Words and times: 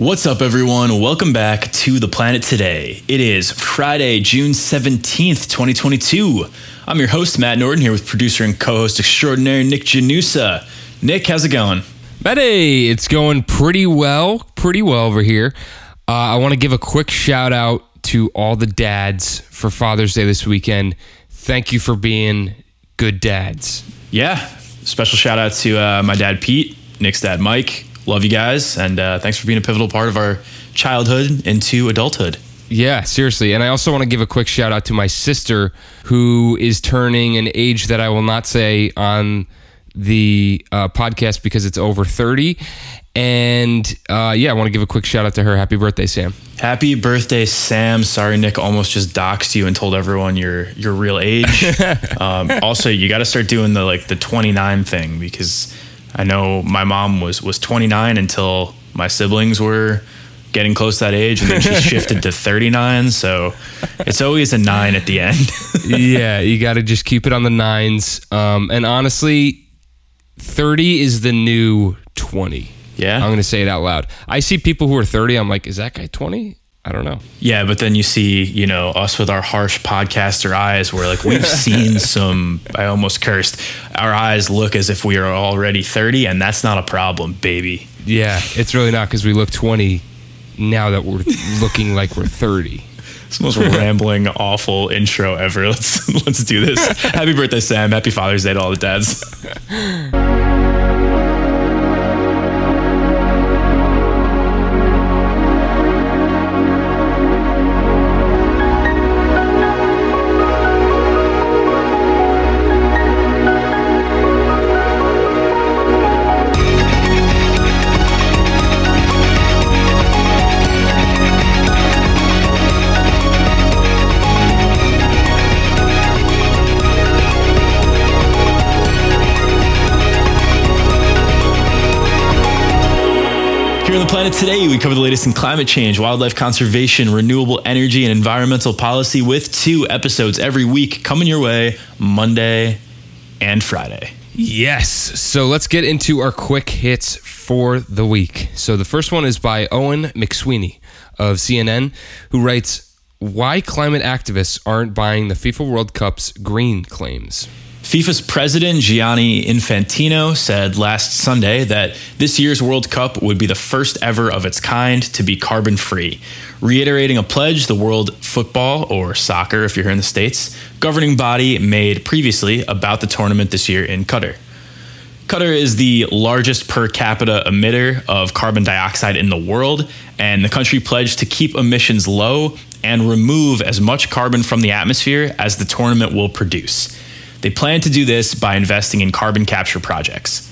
What's 0.00 0.24
up, 0.24 0.40
everyone? 0.40 0.98
Welcome 0.98 1.34
back 1.34 1.70
to 1.72 1.98
The 1.98 2.08
Planet 2.08 2.42
Today. 2.42 3.02
It 3.06 3.20
is 3.20 3.52
Friday, 3.52 4.20
June 4.20 4.52
17th, 4.52 5.46
2022. 5.46 6.46
I'm 6.86 6.98
your 6.98 7.08
host, 7.08 7.38
Matt 7.38 7.58
Norton, 7.58 7.82
here 7.82 7.92
with 7.92 8.06
producer 8.06 8.42
and 8.42 8.58
co 8.58 8.76
host 8.76 8.98
extraordinary 8.98 9.62
Nick 9.62 9.82
Janusa. 9.82 10.66
Nick, 11.02 11.26
how's 11.26 11.44
it 11.44 11.50
going? 11.50 11.82
Betty, 12.22 12.88
it's 12.88 13.08
going 13.08 13.42
pretty 13.42 13.86
well, 13.86 14.38
pretty 14.54 14.80
well 14.80 15.04
over 15.04 15.20
here. 15.20 15.52
Uh, 16.08 16.12
I 16.12 16.36
want 16.36 16.52
to 16.52 16.58
give 16.58 16.72
a 16.72 16.78
quick 16.78 17.10
shout 17.10 17.52
out 17.52 17.84
to 18.04 18.30
all 18.30 18.56
the 18.56 18.66
dads 18.66 19.40
for 19.40 19.68
Father's 19.68 20.14
Day 20.14 20.24
this 20.24 20.46
weekend. 20.46 20.96
Thank 21.28 21.72
you 21.72 21.78
for 21.78 21.94
being 21.94 22.54
good 22.96 23.20
dads. 23.20 23.84
Yeah, 24.10 24.46
special 24.82 25.18
shout 25.18 25.38
out 25.38 25.52
to 25.52 25.76
uh, 25.76 26.02
my 26.02 26.14
dad, 26.14 26.40
Pete, 26.40 26.78
Nick's 27.00 27.20
dad, 27.20 27.38
Mike, 27.38 27.84
love 28.10 28.24
you 28.24 28.30
guys, 28.30 28.76
and 28.76 28.98
uh, 28.98 29.18
thanks 29.18 29.38
for 29.38 29.46
being 29.46 29.58
a 29.58 29.62
pivotal 29.62 29.88
part 29.88 30.08
of 30.08 30.16
our 30.16 30.38
childhood 30.74 31.46
into 31.46 31.88
adulthood. 31.88 32.36
Yeah, 32.68 33.02
seriously. 33.02 33.52
And 33.52 33.62
I 33.62 33.68
also 33.68 33.90
want 33.90 34.02
to 34.02 34.08
give 34.08 34.20
a 34.20 34.26
quick 34.26 34.46
shout 34.46 34.72
out 34.72 34.84
to 34.86 34.92
my 34.92 35.06
sister, 35.06 35.72
who 36.04 36.56
is 36.60 36.80
turning 36.80 37.36
an 37.36 37.50
age 37.54 37.86
that 37.86 38.00
I 38.00 38.08
will 38.08 38.22
not 38.22 38.46
say 38.46 38.92
on 38.96 39.46
the 39.94 40.64
uh, 40.70 40.88
podcast 40.88 41.42
because 41.42 41.64
it's 41.64 41.78
over 41.78 42.04
30. 42.04 42.58
And 43.16 43.92
uh, 44.08 44.34
yeah, 44.36 44.50
I 44.50 44.52
want 44.52 44.68
to 44.68 44.70
give 44.70 44.82
a 44.82 44.86
quick 44.86 45.04
shout 45.04 45.26
out 45.26 45.34
to 45.34 45.42
her. 45.42 45.56
Happy 45.56 45.74
birthday, 45.74 46.06
Sam. 46.06 46.32
Happy 46.58 46.94
birthday, 46.94 47.44
Sam. 47.44 48.04
Sorry, 48.04 48.36
Nick 48.36 48.56
almost 48.56 48.92
just 48.92 49.16
doxed 49.16 49.56
you 49.56 49.66
and 49.66 49.74
told 49.74 49.96
everyone 49.96 50.36
your 50.36 50.70
your 50.72 50.92
real 50.92 51.18
age. 51.18 51.64
um, 52.20 52.50
also, 52.62 52.88
you 52.88 53.08
got 53.08 53.18
to 53.18 53.24
start 53.24 53.48
doing 53.48 53.72
the 53.72 53.84
like 53.84 54.06
the 54.06 54.14
29 54.14 54.84
thing 54.84 55.18
because 55.18 55.76
I 56.14 56.24
know 56.24 56.62
my 56.62 56.84
mom 56.84 57.20
was 57.20 57.42
was 57.42 57.58
29 57.58 58.18
until 58.18 58.74
my 58.94 59.08
siblings 59.08 59.60
were 59.60 60.02
getting 60.52 60.74
close 60.74 60.98
to 60.98 61.04
that 61.04 61.14
age, 61.14 61.42
and 61.42 61.50
then 61.50 61.60
she 61.60 61.74
shifted 61.80 62.22
to 62.22 62.32
39. 62.32 63.10
So 63.10 63.54
it's 64.00 64.20
always 64.20 64.52
a 64.52 64.58
nine 64.58 64.94
at 64.94 65.06
the 65.06 65.20
end. 65.20 65.50
yeah, 65.86 66.40
you 66.40 66.60
got 66.60 66.74
to 66.74 66.82
just 66.82 67.04
keep 67.04 67.26
it 67.26 67.32
on 67.32 67.42
the 67.42 67.50
nines. 67.50 68.20
Um, 68.32 68.70
and 68.70 68.84
honestly, 68.84 69.66
30 70.38 71.00
is 71.00 71.20
the 71.20 71.32
new 71.32 71.96
20. 72.16 72.70
Yeah. 72.96 73.16
I'm 73.16 73.28
going 73.28 73.36
to 73.36 73.42
say 73.42 73.62
it 73.62 73.68
out 73.68 73.82
loud. 73.82 74.06
I 74.28 74.40
see 74.40 74.58
people 74.58 74.88
who 74.88 74.96
are 74.96 75.04
30. 75.04 75.36
I'm 75.36 75.48
like, 75.48 75.66
is 75.66 75.76
that 75.76 75.94
guy 75.94 76.06
20? 76.06 76.56
I 76.84 76.92
don't 76.92 77.04
know. 77.04 77.18
Yeah, 77.40 77.64
but 77.64 77.78
then 77.78 77.94
you 77.94 78.02
see, 78.02 78.42
you 78.42 78.66
know, 78.66 78.88
us 78.90 79.18
with 79.18 79.28
our 79.28 79.42
harsh 79.42 79.82
podcaster 79.82 80.52
eyes 80.52 80.92
where 80.92 81.06
like 81.06 81.24
we've 81.24 81.46
seen 81.64 81.98
some 81.98 82.60
I 82.74 82.86
almost 82.86 83.20
cursed. 83.20 83.60
Our 83.98 84.12
eyes 84.14 84.48
look 84.48 84.74
as 84.74 84.88
if 84.88 85.04
we 85.04 85.18
are 85.18 85.26
already 85.26 85.82
30 85.82 86.26
and 86.26 86.40
that's 86.40 86.64
not 86.64 86.78
a 86.78 86.82
problem, 86.82 87.34
baby. 87.34 87.86
Yeah, 88.06 88.40
it's 88.56 88.74
really 88.74 88.90
not 88.90 89.10
cuz 89.10 89.26
we 89.26 89.34
look 89.34 89.50
20 89.50 90.00
now 90.56 90.90
that 90.90 91.04
we're 91.04 91.22
looking 91.60 91.94
like 91.94 92.16
we're 92.16 92.26
30. 92.26 92.82
It's 93.26 93.38
the 93.38 93.44
most 93.44 93.58
rambling, 93.58 94.26
awful 94.36 94.88
intro 94.88 95.34
ever. 95.34 95.68
Let's 95.68 96.08
let's 96.26 96.42
do 96.44 96.64
this. 96.64 97.02
Happy 97.02 97.34
birthday, 97.34 97.60
Sam. 97.60 97.92
Happy 97.92 98.10
Father's 98.10 98.44
Day 98.44 98.54
to 98.54 98.60
all 98.60 98.70
the 98.70 98.76
dads. 98.76 99.22
Planet 134.20 134.38
today, 134.38 134.68
we 134.68 134.76
cover 134.76 134.94
the 134.94 135.00
latest 135.00 135.24
in 135.24 135.32
climate 135.32 135.66
change, 135.66 135.98
wildlife 135.98 136.34
conservation, 136.34 137.10
renewable 137.10 137.58
energy, 137.64 138.04
and 138.04 138.12
environmental 138.12 138.74
policy 138.74 139.22
with 139.22 139.50
two 139.50 139.86
episodes 139.88 140.38
every 140.38 140.66
week 140.66 141.02
coming 141.02 141.26
your 141.26 141.40
way 141.40 141.78
Monday 141.98 142.76
and 143.40 143.64
Friday. 143.64 144.12
Yes. 144.34 144.90
So 144.90 145.46
let's 145.46 145.66
get 145.66 145.84
into 145.84 146.18
our 146.18 146.32
quick 146.32 146.68
hits 146.68 147.16
for 147.16 147.80
the 147.80 148.04
week. 148.04 148.50
So 148.54 148.76
the 148.76 148.84
first 148.84 149.10
one 149.10 149.24
is 149.24 149.38
by 149.38 149.66
Owen 149.72 150.08
McSweeney 150.08 150.80
of 151.18 151.38
CNN, 151.38 151.94
who 152.30 152.44
writes 152.44 152.94
Why 153.20 153.62
climate 153.62 154.02
activists 154.02 154.60
aren't 154.66 154.92
buying 154.92 155.28
the 155.28 155.34
FIFA 155.34 155.66
World 155.66 155.94
Cup's 155.94 156.30
green 156.32 156.84
claims. 156.84 157.48
FIFA's 157.90 158.20
president, 158.20 158.78
Gianni 158.78 159.42
Infantino, 159.42 160.36
said 160.36 160.78
last 160.78 161.12
Sunday 161.12 161.64
that 161.64 161.96
this 162.18 162.38
year's 162.38 162.62
World 162.62 162.88
Cup 162.88 163.20
would 163.20 163.36
be 163.36 163.46
the 163.46 163.56
first 163.56 163.98
ever 164.00 164.30
of 164.30 164.46
its 164.46 164.60
kind 164.60 165.02
to 165.12 165.24
be 165.24 165.36
carbon 165.36 165.76
free, 165.76 166.20
reiterating 166.60 167.18
a 167.18 167.24
pledge 167.24 167.66
the 167.66 167.74
World 167.74 168.14
Football, 168.18 168.86
or 168.92 169.16
soccer 169.16 169.64
if 169.64 169.76
you're 169.76 169.82
here 169.82 169.90
in 169.90 169.96
the 169.96 170.04
States, 170.04 170.56
governing 170.78 171.16
body 171.16 171.58
made 171.58 172.04
previously 172.04 172.64
about 172.66 173.00
the 173.00 173.08
tournament 173.08 173.50
this 173.50 173.68
year 173.68 173.84
in 173.84 174.04
Qatar. 174.04 174.36
Qatar 175.26 175.52
is 175.52 175.74
the 175.74 176.06
largest 176.12 176.68
per 176.68 176.86
capita 176.86 177.42
emitter 177.44 178.04
of 178.08 178.34
carbon 178.34 178.62
dioxide 178.62 179.16
in 179.16 179.30
the 179.30 179.36
world, 179.36 179.90
and 180.16 180.44
the 180.44 180.48
country 180.48 180.78
pledged 180.78 181.18
to 181.18 181.26
keep 181.26 181.56
emissions 181.56 182.06
low 182.06 182.56
and 182.84 183.10
remove 183.10 183.60
as 183.60 183.80
much 183.80 184.10
carbon 184.10 184.44
from 184.44 184.60
the 184.60 184.70
atmosphere 184.70 185.34
as 185.40 185.56
the 185.56 185.64
tournament 185.64 186.12
will 186.12 186.28
produce. 186.28 186.99
They 187.40 187.50
plan 187.50 187.80
to 187.82 187.90
do 187.90 188.04
this 188.04 188.34
by 188.34 188.56
investing 188.56 189.00
in 189.00 189.12
carbon 189.12 189.46
capture 189.46 189.80
projects. 189.80 190.50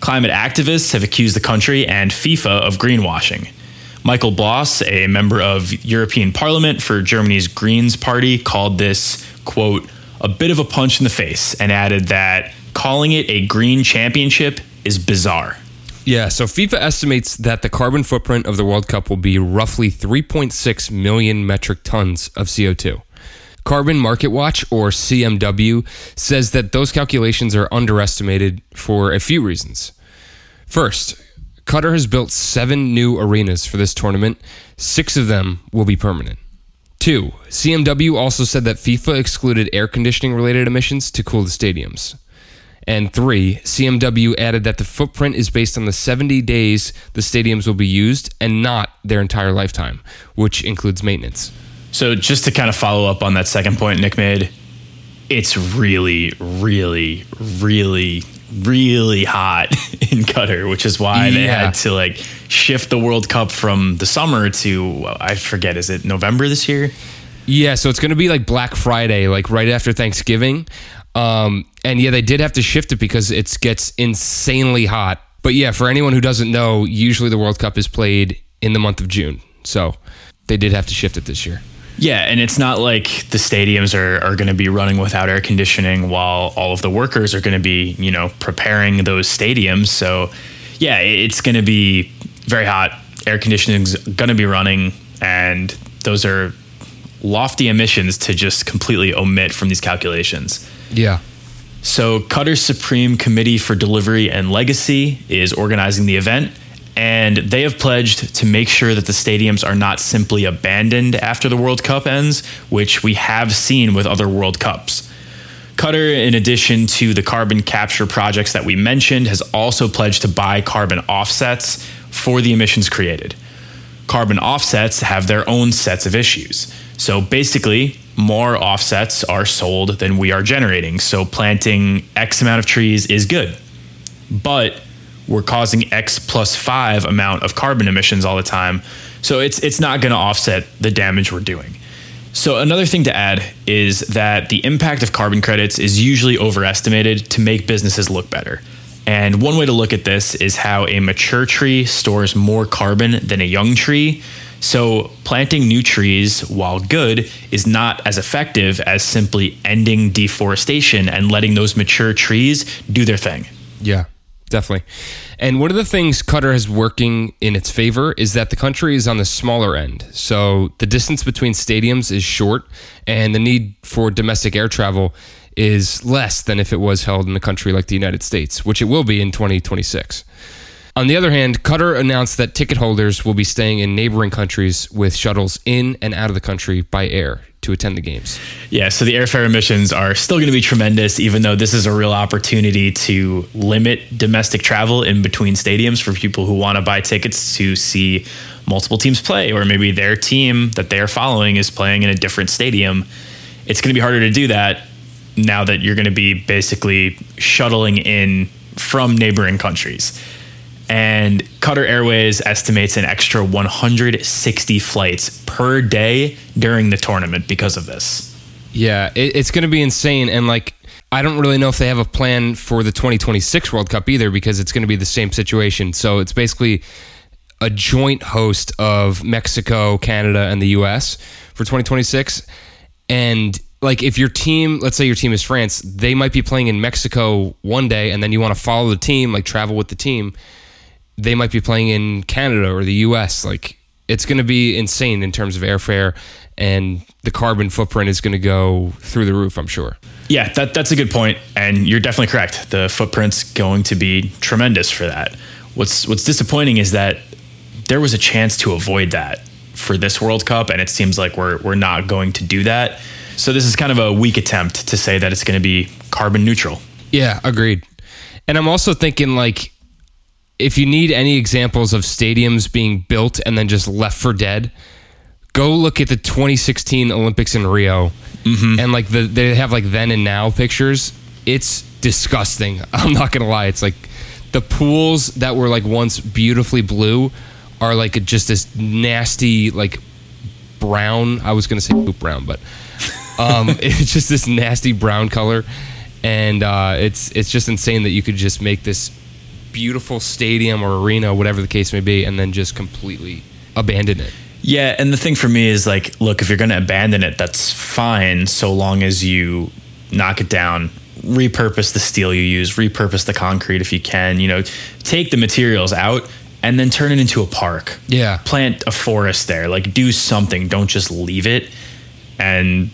Climate 0.00 0.30
activists 0.30 0.92
have 0.92 1.02
accused 1.02 1.34
the 1.34 1.40
country 1.40 1.86
and 1.86 2.10
FIFA 2.10 2.60
of 2.60 2.76
greenwashing. 2.76 3.50
Michael 4.04 4.30
Bloss, 4.30 4.80
a 4.82 5.06
member 5.08 5.42
of 5.42 5.72
European 5.84 6.32
Parliament 6.32 6.80
for 6.80 7.02
Germany's 7.02 7.48
Greens 7.48 7.96
Party, 7.96 8.38
called 8.38 8.78
this, 8.78 9.24
quote, 9.44 9.88
a 10.20 10.28
bit 10.28 10.50
of 10.50 10.58
a 10.58 10.64
punch 10.64 11.00
in 11.00 11.04
the 11.04 11.10
face 11.10 11.54
and 11.60 11.70
added 11.72 12.08
that 12.08 12.54
calling 12.74 13.12
it 13.12 13.28
a 13.28 13.46
green 13.46 13.82
championship 13.82 14.60
is 14.84 14.98
bizarre. 14.98 15.56
Yeah, 16.04 16.28
so 16.28 16.44
FIFA 16.44 16.74
estimates 16.74 17.36
that 17.36 17.60
the 17.62 17.68
carbon 17.68 18.02
footprint 18.02 18.46
of 18.46 18.56
the 18.56 18.64
World 18.64 18.88
Cup 18.88 19.10
will 19.10 19.18
be 19.18 19.38
roughly 19.38 19.90
3.6 19.90 20.90
million 20.90 21.46
metric 21.46 21.80
tons 21.82 22.28
of 22.34 22.46
CO2. 22.46 23.02
Carbon 23.68 23.98
Market 23.98 24.28
Watch, 24.28 24.64
or 24.70 24.88
CMW, 24.88 25.86
says 26.18 26.52
that 26.52 26.72
those 26.72 26.90
calculations 26.90 27.54
are 27.54 27.68
underestimated 27.70 28.62
for 28.72 29.12
a 29.12 29.20
few 29.20 29.42
reasons. 29.42 29.92
First, 30.66 31.20
Qatar 31.66 31.92
has 31.92 32.06
built 32.06 32.30
seven 32.30 32.94
new 32.94 33.20
arenas 33.20 33.66
for 33.66 33.76
this 33.76 33.92
tournament, 33.92 34.40
six 34.78 35.18
of 35.18 35.26
them 35.26 35.60
will 35.70 35.84
be 35.84 35.96
permanent. 35.96 36.38
Two, 36.98 37.32
CMW 37.50 38.16
also 38.16 38.44
said 38.44 38.64
that 38.64 38.76
FIFA 38.76 39.18
excluded 39.18 39.68
air 39.74 39.86
conditioning 39.86 40.34
related 40.34 40.66
emissions 40.66 41.10
to 41.10 41.22
cool 41.22 41.42
the 41.42 41.50
stadiums. 41.50 42.18
And 42.86 43.12
three, 43.12 43.56
CMW 43.64 44.34
added 44.40 44.64
that 44.64 44.78
the 44.78 44.84
footprint 44.84 45.36
is 45.36 45.50
based 45.50 45.76
on 45.76 45.84
the 45.84 45.92
70 45.92 46.40
days 46.40 46.94
the 47.12 47.20
stadiums 47.20 47.66
will 47.66 47.74
be 47.74 47.86
used 47.86 48.34
and 48.40 48.62
not 48.62 48.94
their 49.04 49.20
entire 49.20 49.52
lifetime, 49.52 50.00
which 50.36 50.64
includes 50.64 51.02
maintenance. 51.02 51.52
So, 51.90 52.14
just 52.14 52.44
to 52.44 52.50
kind 52.50 52.68
of 52.68 52.76
follow 52.76 53.10
up 53.10 53.22
on 53.22 53.34
that 53.34 53.48
second 53.48 53.78
point 53.78 54.00
Nick 54.00 54.16
made, 54.16 54.50
it's 55.28 55.56
really, 55.56 56.32
really, 56.38 57.24
really, 57.60 58.22
really 58.60 59.24
hot 59.24 59.70
in 59.92 60.24
Qatar, 60.24 60.68
which 60.68 60.86
is 60.86 60.98
why 60.98 61.30
they 61.30 61.46
had 61.46 61.72
to 61.74 61.92
like 61.92 62.16
shift 62.48 62.90
the 62.90 62.98
World 62.98 63.28
Cup 63.28 63.50
from 63.50 63.96
the 63.98 64.06
summer 64.06 64.50
to, 64.50 65.04
I 65.20 65.34
forget, 65.34 65.76
is 65.76 65.90
it 65.90 66.04
November 66.04 66.48
this 66.48 66.68
year? 66.68 66.90
Yeah, 67.46 67.76
so 67.76 67.88
it's 67.88 68.00
going 68.00 68.10
to 68.10 68.16
be 68.16 68.28
like 68.28 68.46
Black 68.46 68.74
Friday, 68.74 69.28
like 69.28 69.50
right 69.50 69.68
after 69.68 69.92
Thanksgiving. 69.92 70.66
Um, 71.14 71.64
and 71.84 72.00
yeah, 72.00 72.10
they 72.10 72.22
did 72.22 72.40
have 72.40 72.52
to 72.52 72.62
shift 72.62 72.92
it 72.92 72.96
because 72.96 73.30
it 73.30 73.56
gets 73.60 73.90
insanely 73.96 74.86
hot. 74.86 75.22
But 75.42 75.54
yeah, 75.54 75.70
for 75.70 75.88
anyone 75.88 76.12
who 76.12 76.20
doesn't 76.20 76.50
know, 76.50 76.84
usually 76.84 77.30
the 77.30 77.38
World 77.38 77.58
Cup 77.58 77.78
is 77.78 77.88
played 77.88 78.38
in 78.60 78.72
the 78.72 78.78
month 78.78 79.00
of 79.00 79.08
June. 79.08 79.40
So 79.64 79.94
they 80.46 80.56
did 80.56 80.72
have 80.72 80.86
to 80.86 80.94
shift 80.94 81.16
it 81.16 81.24
this 81.24 81.46
year. 81.46 81.62
Yeah, 81.98 82.20
and 82.20 82.38
it's 82.38 82.58
not 82.58 82.78
like 82.78 83.28
the 83.30 83.38
stadiums 83.38 83.94
are, 83.94 84.22
are 84.24 84.36
going 84.36 84.48
to 84.48 84.54
be 84.54 84.68
running 84.68 84.98
without 84.98 85.28
air 85.28 85.40
conditioning 85.40 86.08
while 86.08 86.52
all 86.56 86.72
of 86.72 86.80
the 86.80 86.90
workers 86.90 87.34
are 87.34 87.40
going 87.40 87.54
to 87.54 87.62
be, 87.62 87.96
you 87.98 88.10
know, 88.10 88.30
preparing 88.38 89.04
those 89.04 89.28
stadiums. 89.28 89.88
So, 89.88 90.30
yeah, 90.78 90.98
it's 91.00 91.40
going 91.40 91.56
to 91.56 91.62
be 91.62 92.12
very 92.42 92.64
hot. 92.64 92.92
Air 93.26 93.38
conditioning's 93.38 93.96
going 93.96 94.28
to 94.28 94.34
be 94.34 94.46
running, 94.46 94.92
and 95.20 95.70
those 96.04 96.24
are 96.24 96.52
lofty 97.22 97.68
emissions 97.68 98.16
to 98.18 98.34
just 98.34 98.64
completely 98.64 99.12
omit 99.12 99.52
from 99.52 99.68
these 99.68 99.80
calculations. 99.80 100.68
Yeah. 100.92 101.18
So, 101.82 102.20
Qatar's 102.20 102.60
Supreme 102.60 103.16
Committee 103.16 103.58
for 103.58 103.74
Delivery 103.74 104.30
and 104.30 104.52
Legacy 104.52 105.18
is 105.28 105.52
organizing 105.52 106.06
the 106.06 106.16
event, 106.16 106.52
and 106.98 107.36
they 107.36 107.62
have 107.62 107.78
pledged 107.78 108.34
to 108.34 108.44
make 108.44 108.68
sure 108.68 108.92
that 108.92 109.06
the 109.06 109.12
stadiums 109.12 109.64
are 109.64 109.76
not 109.76 110.00
simply 110.00 110.44
abandoned 110.44 111.14
after 111.14 111.48
the 111.48 111.56
World 111.56 111.84
Cup 111.84 112.08
ends, 112.08 112.44
which 112.70 113.04
we 113.04 113.14
have 113.14 113.54
seen 113.54 113.94
with 113.94 114.04
other 114.04 114.28
World 114.28 114.58
Cups. 114.58 115.08
Qatar, 115.76 116.26
in 116.26 116.34
addition 116.34 116.88
to 116.88 117.14
the 117.14 117.22
carbon 117.22 117.62
capture 117.62 118.04
projects 118.04 118.52
that 118.52 118.64
we 118.64 118.74
mentioned, 118.74 119.28
has 119.28 119.40
also 119.54 119.86
pledged 119.86 120.22
to 120.22 120.28
buy 120.28 120.60
carbon 120.60 120.98
offsets 121.08 121.86
for 122.10 122.40
the 122.40 122.52
emissions 122.52 122.88
created. 122.88 123.36
Carbon 124.08 124.40
offsets 124.40 125.00
have 125.00 125.28
their 125.28 125.48
own 125.48 125.70
sets 125.70 126.04
of 126.04 126.16
issues. 126.16 126.74
So 126.96 127.20
basically, 127.20 127.96
more 128.16 128.56
offsets 128.56 129.22
are 129.22 129.46
sold 129.46 130.00
than 130.00 130.18
we 130.18 130.32
are 130.32 130.42
generating. 130.42 130.98
So 130.98 131.24
planting 131.24 132.08
X 132.16 132.42
amount 132.42 132.58
of 132.58 132.66
trees 132.66 133.06
is 133.06 133.24
good. 133.24 133.56
But 134.32 134.80
we're 135.28 135.42
causing 135.42 135.92
X 135.92 136.18
plus 136.18 136.56
five 136.56 137.04
amount 137.04 137.42
of 137.42 137.54
carbon 137.54 137.86
emissions 137.88 138.24
all 138.24 138.36
the 138.36 138.42
time. 138.42 138.82
So 139.22 139.40
it's 139.40 139.62
it's 139.62 139.80
not 139.80 140.00
going 140.00 140.12
to 140.12 140.18
offset 140.18 140.66
the 140.80 140.90
damage 140.90 141.32
we're 141.32 141.40
doing. 141.40 141.76
So 142.32 142.58
another 142.58 142.86
thing 142.86 143.04
to 143.04 143.16
add 143.16 143.42
is 143.66 144.00
that 144.00 144.48
the 144.48 144.64
impact 144.64 145.02
of 145.02 145.12
carbon 145.12 145.40
credits 145.40 145.78
is 145.78 146.02
usually 146.02 146.38
overestimated 146.38 147.30
to 147.30 147.40
make 147.40 147.66
businesses 147.66 148.10
look 148.10 148.30
better. 148.30 148.60
And 149.06 149.40
one 149.42 149.56
way 149.56 149.66
to 149.66 149.72
look 149.72 149.92
at 149.92 150.04
this 150.04 150.34
is 150.34 150.56
how 150.56 150.86
a 150.86 151.00
mature 151.00 151.46
tree 151.46 151.84
stores 151.86 152.36
more 152.36 152.66
carbon 152.66 153.26
than 153.26 153.40
a 153.40 153.44
young 153.44 153.74
tree. 153.74 154.22
So 154.60 155.10
planting 155.24 155.66
new 155.66 155.82
trees, 155.82 156.48
while 156.48 156.78
good, 156.80 157.30
is 157.50 157.66
not 157.66 158.06
as 158.06 158.18
effective 158.18 158.80
as 158.80 159.02
simply 159.02 159.56
ending 159.64 160.10
deforestation 160.10 161.08
and 161.08 161.32
letting 161.32 161.54
those 161.54 161.76
mature 161.76 162.12
trees 162.12 162.82
do 162.82 163.04
their 163.04 163.16
thing. 163.16 163.46
Yeah, 163.80 164.04
definitely. 164.48 164.86
And 165.38 165.60
one 165.60 165.70
of 165.70 165.76
the 165.76 165.84
things 165.84 166.22
Qatar 166.22 166.52
has 166.52 166.68
working 166.68 167.34
in 167.40 167.56
its 167.56 167.70
favor 167.70 168.12
is 168.12 168.32
that 168.32 168.50
the 168.50 168.56
country 168.56 168.94
is 168.96 169.06
on 169.06 169.18
the 169.18 169.24
smaller 169.24 169.76
end. 169.76 170.06
So 170.12 170.72
the 170.78 170.86
distance 170.86 171.22
between 171.22 171.52
stadiums 171.52 172.10
is 172.10 172.22
short, 172.22 172.64
and 173.06 173.34
the 173.34 173.38
need 173.38 173.76
for 173.82 174.10
domestic 174.10 174.56
air 174.56 174.68
travel 174.68 175.14
is 175.56 176.04
less 176.04 176.42
than 176.42 176.60
if 176.60 176.72
it 176.72 176.76
was 176.76 177.04
held 177.04 177.26
in 177.26 177.34
a 177.34 177.40
country 177.40 177.72
like 177.72 177.86
the 177.86 177.94
United 177.94 178.22
States, 178.22 178.64
which 178.64 178.80
it 178.80 178.86
will 178.86 179.04
be 179.04 179.20
in 179.20 179.32
2026. 179.32 180.24
On 180.94 181.06
the 181.06 181.16
other 181.16 181.30
hand, 181.30 181.62
Qatar 181.62 181.98
announced 181.98 182.38
that 182.38 182.54
ticket 182.54 182.78
holders 182.78 183.24
will 183.24 183.34
be 183.34 183.44
staying 183.44 183.78
in 183.78 183.94
neighboring 183.94 184.30
countries 184.30 184.90
with 184.90 185.14
shuttles 185.14 185.60
in 185.64 185.96
and 186.02 186.12
out 186.12 186.30
of 186.30 186.34
the 186.34 186.40
country 186.40 186.80
by 186.80 187.08
air 187.08 187.42
to 187.68 187.72
attend 187.72 187.98
the 187.98 188.00
games. 188.00 188.40
Yeah, 188.70 188.88
so 188.88 189.04
the 189.04 189.14
airfare 189.14 189.44
emissions 189.44 189.92
are 189.92 190.14
still 190.14 190.38
going 190.38 190.46
to 190.46 190.52
be 190.52 190.62
tremendous, 190.62 191.20
even 191.20 191.42
though 191.42 191.54
this 191.54 191.74
is 191.74 191.84
a 191.84 191.92
real 191.92 192.12
opportunity 192.12 192.90
to 192.92 193.46
limit 193.54 194.16
domestic 194.16 194.62
travel 194.62 195.02
in 195.02 195.20
between 195.20 195.54
stadiums 195.54 196.02
for 196.02 196.14
people 196.14 196.46
who 196.46 196.54
want 196.54 196.76
to 196.76 196.82
buy 196.82 197.02
tickets 197.02 197.56
to 197.56 197.76
see 197.76 198.24
multiple 198.66 198.96
teams 198.96 199.20
play, 199.20 199.52
or 199.52 199.66
maybe 199.66 199.92
their 199.92 200.16
team 200.16 200.70
that 200.70 200.88
they're 200.88 201.08
following 201.08 201.56
is 201.56 201.70
playing 201.70 202.02
in 202.02 202.08
a 202.08 202.14
different 202.14 202.48
stadium. 202.48 203.04
It's 203.66 203.82
going 203.82 203.90
to 203.90 203.94
be 203.94 204.00
harder 204.00 204.20
to 204.20 204.30
do 204.30 204.48
that 204.48 204.86
now 205.36 205.64
that 205.64 205.80
you're 205.80 205.94
going 205.94 206.06
to 206.06 206.10
be 206.10 206.32
basically 206.32 207.18
shuttling 207.36 207.98
in 207.98 208.46
from 208.76 209.14
neighboring 209.14 209.58
countries. 209.58 210.18
And 210.88 211.42
Qatar 211.60 211.86
Airways 211.86 212.40
estimates 212.40 212.96
an 212.96 213.04
extra 213.04 213.44
160 213.44 214.78
flights 214.78 215.42
per 215.44 215.82
day 215.82 216.36
during 216.58 216.90
the 216.90 216.96
tournament 216.96 217.46
because 217.46 217.76
of 217.76 217.86
this. 217.86 218.34
Yeah, 218.72 219.10
it, 219.14 219.36
it's 219.36 219.50
going 219.50 219.62
to 219.62 219.68
be 219.68 219.82
insane. 219.82 220.28
And 220.28 220.46
like, 220.46 220.74
I 221.12 221.22
don't 221.22 221.38
really 221.38 221.58
know 221.58 221.68
if 221.68 221.78
they 221.78 221.88
have 221.88 221.98
a 221.98 222.04
plan 222.04 222.54
for 222.54 222.82
the 222.82 222.92
2026 222.92 223.72
World 223.72 223.90
Cup 223.90 224.08
either 224.08 224.30
because 224.30 224.60
it's 224.60 224.72
going 224.72 224.82
to 224.82 224.88
be 224.88 224.96
the 224.96 225.06
same 225.06 225.32
situation. 225.32 225.92
So 225.92 226.18
it's 226.18 226.32
basically 226.32 226.82
a 227.60 227.70
joint 227.70 228.22
host 228.22 228.72
of 228.78 229.24
Mexico, 229.24 229.98
Canada, 229.98 230.40
and 230.40 230.62
the 230.62 230.68
US 230.68 231.16
for 231.54 231.64
2026. 231.64 232.46
And 233.08 233.58
like 233.80 234.02
if 234.02 234.18
your 234.18 234.28
team, 234.28 234.78
let's 234.80 234.96
say 234.96 235.06
your 235.06 235.14
team 235.14 235.32
is 235.32 235.42
France, 235.42 235.80
they 235.80 236.14
might 236.14 236.32
be 236.32 236.42
playing 236.42 236.68
in 236.68 236.80
Mexico 236.80 237.56
one 237.62 237.88
day 237.88 238.10
and 238.10 238.22
then 238.22 238.32
you 238.32 238.40
want 238.40 238.54
to 238.54 238.60
follow 238.60 238.90
the 238.90 238.96
team, 238.96 239.32
like 239.32 239.44
travel 239.44 239.76
with 239.76 239.88
the 239.88 239.96
team. 239.96 240.34
They 241.18 241.34
might 241.34 241.50
be 241.50 241.60
playing 241.60 241.88
in 241.88 242.22
Canada 242.22 242.72
or 242.72 242.84
the 242.84 242.94
US. 242.94 243.44
Like 243.44 243.76
it's 244.06 244.24
going 244.24 244.38
to 244.38 244.44
be 244.44 244.78
insane 244.78 245.22
in 245.22 245.32
terms 245.32 245.56
of 245.56 245.62
airfare 245.62 246.16
and 246.58 247.02
the 247.22 247.30
carbon 247.30 247.70
footprint 247.70 248.10
is 248.10 248.20
going 248.20 248.32
to 248.32 248.38
go 248.38 248.92
through 248.98 249.24
the 249.24 249.32
roof, 249.32 249.56
I'm 249.56 249.68
sure. 249.68 249.96
Yeah, 250.28 250.52
that, 250.54 250.74
that's 250.74 250.90
a 250.90 250.96
good 250.96 251.10
point, 251.10 251.38
and 251.56 251.88
you're 251.88 252.00
definitely 252.00 252.26
correct. 252.26 252.70
The 252.70 252.88
footprint's 252.88 253.52
going 253.52 253.84
to 253.84 253.94
be 253.94 254.32
tremendous 254.40 254.90
for 254.90 255.06
that. 255.06 255.34
What's 255.74 256.08
what's 256.08 256.24
disappointing 256.24 256.78
is 256.78 256.90
that 256.92 257.18
there 257.86 258.00
was 258.00 258.12
a 258.12 258.18
chance 258.18 258.56
to 258.58 258.72
avoid 258.72 259.12
that 259.12 259.40
for 259.74 259.96
this 259.96 260.20
World 260.20 260.44
Cup, 260.44 260.68
and 260.68 260.80
it 260.80 260.90
seems 260.90 261.16
like 261.16 261.36
we're 261.36 261.62
we're 261.62 261.76
not 261.76 262.08
going 262.08 262.32
to 262.34 262.44
do 262.44 262.64
that. 262.64 263.00
So 263.36 263.52
this 263.52 263.64
is 263.64 263.76
kind 263.76 263.92
of 263.92 263.98
a 263.98 264.12
weak 264.12 264.36
attempt 264.36 264.88
to 264.88 264.96
say 264.96 265.18
that 265.18 265.30
it's 265.30 265.44
going 265.44 265.58
to 265.58 265.62
be 265.62 265.88
carbon 266.10 266.44
neutral. 266.44 266.80
Yeah, 267.12 267.40
agreed. 267.44 267.84
And 268.48 268.58
I'm 268.58 268.66
also 268.66 268.92
thinking 268.94 269.36
like 269.36 269.72
if 270.58 270.76
you 270.76 270.86
need 270.86 271.10
any 271.10 271.36
examples 271.36 271.92
of 271.92 272.02
stadiums 272.02 272.70
being 272.70 273.00
built 273.08 273.40
and 273.46 273.56
then 273.56 273.68
just 273.68 273.86
left 273.86 274.20
for 274.20 274.32
dead, 274.32 274.72
go 275.52 275.74
look 275.74 276.00
at 276.00 276.08
the 276.08 276.16
2016 276.16 277.12
Olympics 277.12 277.54
in 277.54 277.66
Rio, 277.66 278.10
mm-hmm. 278.42 278.80
and 278.80 278.92
like 278.92 279.06
the 279.08 279.22
they 279.22 279.54
have 279.54 279.72
like 279.72 279.84
then 279.84 280.10
and 280.10 280.24
now 280.24 280.50
pictures. 280.50 281.12
It's 281.46 281.82
disgusting. 282.00 282.80
I'm 282.92 283.12
not 283.12 283.32
gonna 283.32 283.48
lie. 283.48 283.66
It's 283.66 283.82
like 283.82 283.94
the 284.52 284.60
pools 284.60 285.28
that 285.36 285.56
were 285.56 285.68
like 285.68 285.84
once 285.84 286.18
beautifully 286.20 286.82
blue 286.82 287.30
are 287.80 287.94
like 287.94 288.24
just 288.24 288.48
this 288.48 288.74
nasty 288.74 289.70
like 289.70 290.00
brown. 290.80 291.40
I 291.40 291.52
was 291.52 291.66
gonna 291.66 291.80
say 291.80 291.94
poop 291.94 292.18
brown, 292.18 292.44
but 292.44 292.58
um, 293.38 293.68
it's 293.80 294.12
just 294.12 294.28
this 294.28 294.48
nasty 294.48 294.92
brown 294.92 295.28
color, 295.28 295.64
and 296.24 296.64
uh, 296.64 296.96
it's 296.98 297.30
it's 297.32 297.50
just 297.50 297.68
insane 297.68 298.02
that 298.02 298.10
you 298.10 298.22
could 298.22 298.36
just 298.36 298.60
make 298.60 298.82
this 298.82 299.10
beautiful 299.78 300.18
stadium 300.18 300.82
or 300.82 301.00
arena, 301.00 301.32
whatever 301.32 301.60
the 301.62 301.68
case 301.68 301.92
may 301.92 302.00
be, 302.00 302.24
and 302.24 302.36
then 302.36 302.50
just 302.50 302.74
completely 302.74 303.44
abandon 303.76 304.18
it. 304.18 304.32
Yeah, 304.60 304.96
and 304.98 305.12
the 305.12 305.16
thing 305.16 305.36
for 305.36 305.48
me 305.48 305.68
is 305.68 305.86
like, 305.86 306.20
look, 306.20 306.42
if 306.42 306.48
you're 306.48 306.58
going 306.58 306.70
to 306.70 306.78
abandon 306.78 307.22
it, 307.22 307.38
that's 307.38 307.72
fine, 307.72 308.48
so 308.48 308.74
long 308.74 309.04
as 309.04 309.24
you 309.24 309.70
knock 310.10 310.40
it 310.40 310.48
down, 310.48 310.88
repurpose 311.20 311.92
the 311.92 312.00
steel 312.00 312.34
you 312.34 312.42
use, 312.42 312.74
repurpose 312.74 313.24
the 313.24 313.32
concrete 313.32 313.80
if 313.80 313.92
you 313.92 314.00
can. 314.00 314.40
You 314.40 314.48
know, 314.48 314.62
take 315.04 315.30
the 315.30 315.36
materials 315.36 315.92
out 315.92 316.28
and 316.60 316.76
then 316.76 316.90
turn 316.90 317.12
it 317.12 317.20
into 317.20 317.40
a 317.40 317.46
park. 317.46 318.00
Yeah, 318.08 318.38
plant 318.44 318.82
a 318.84 318.90
forest 318.90 319.46
there. 319.46 319.68
Like, 319.68 319.94
do 319.94 320.10
something. 320.10 320.66
Don't 320.66 320.88
just 320.88 321.12
leave 321.12 321.46
it. 321.46 321.70
And 322.40 322.90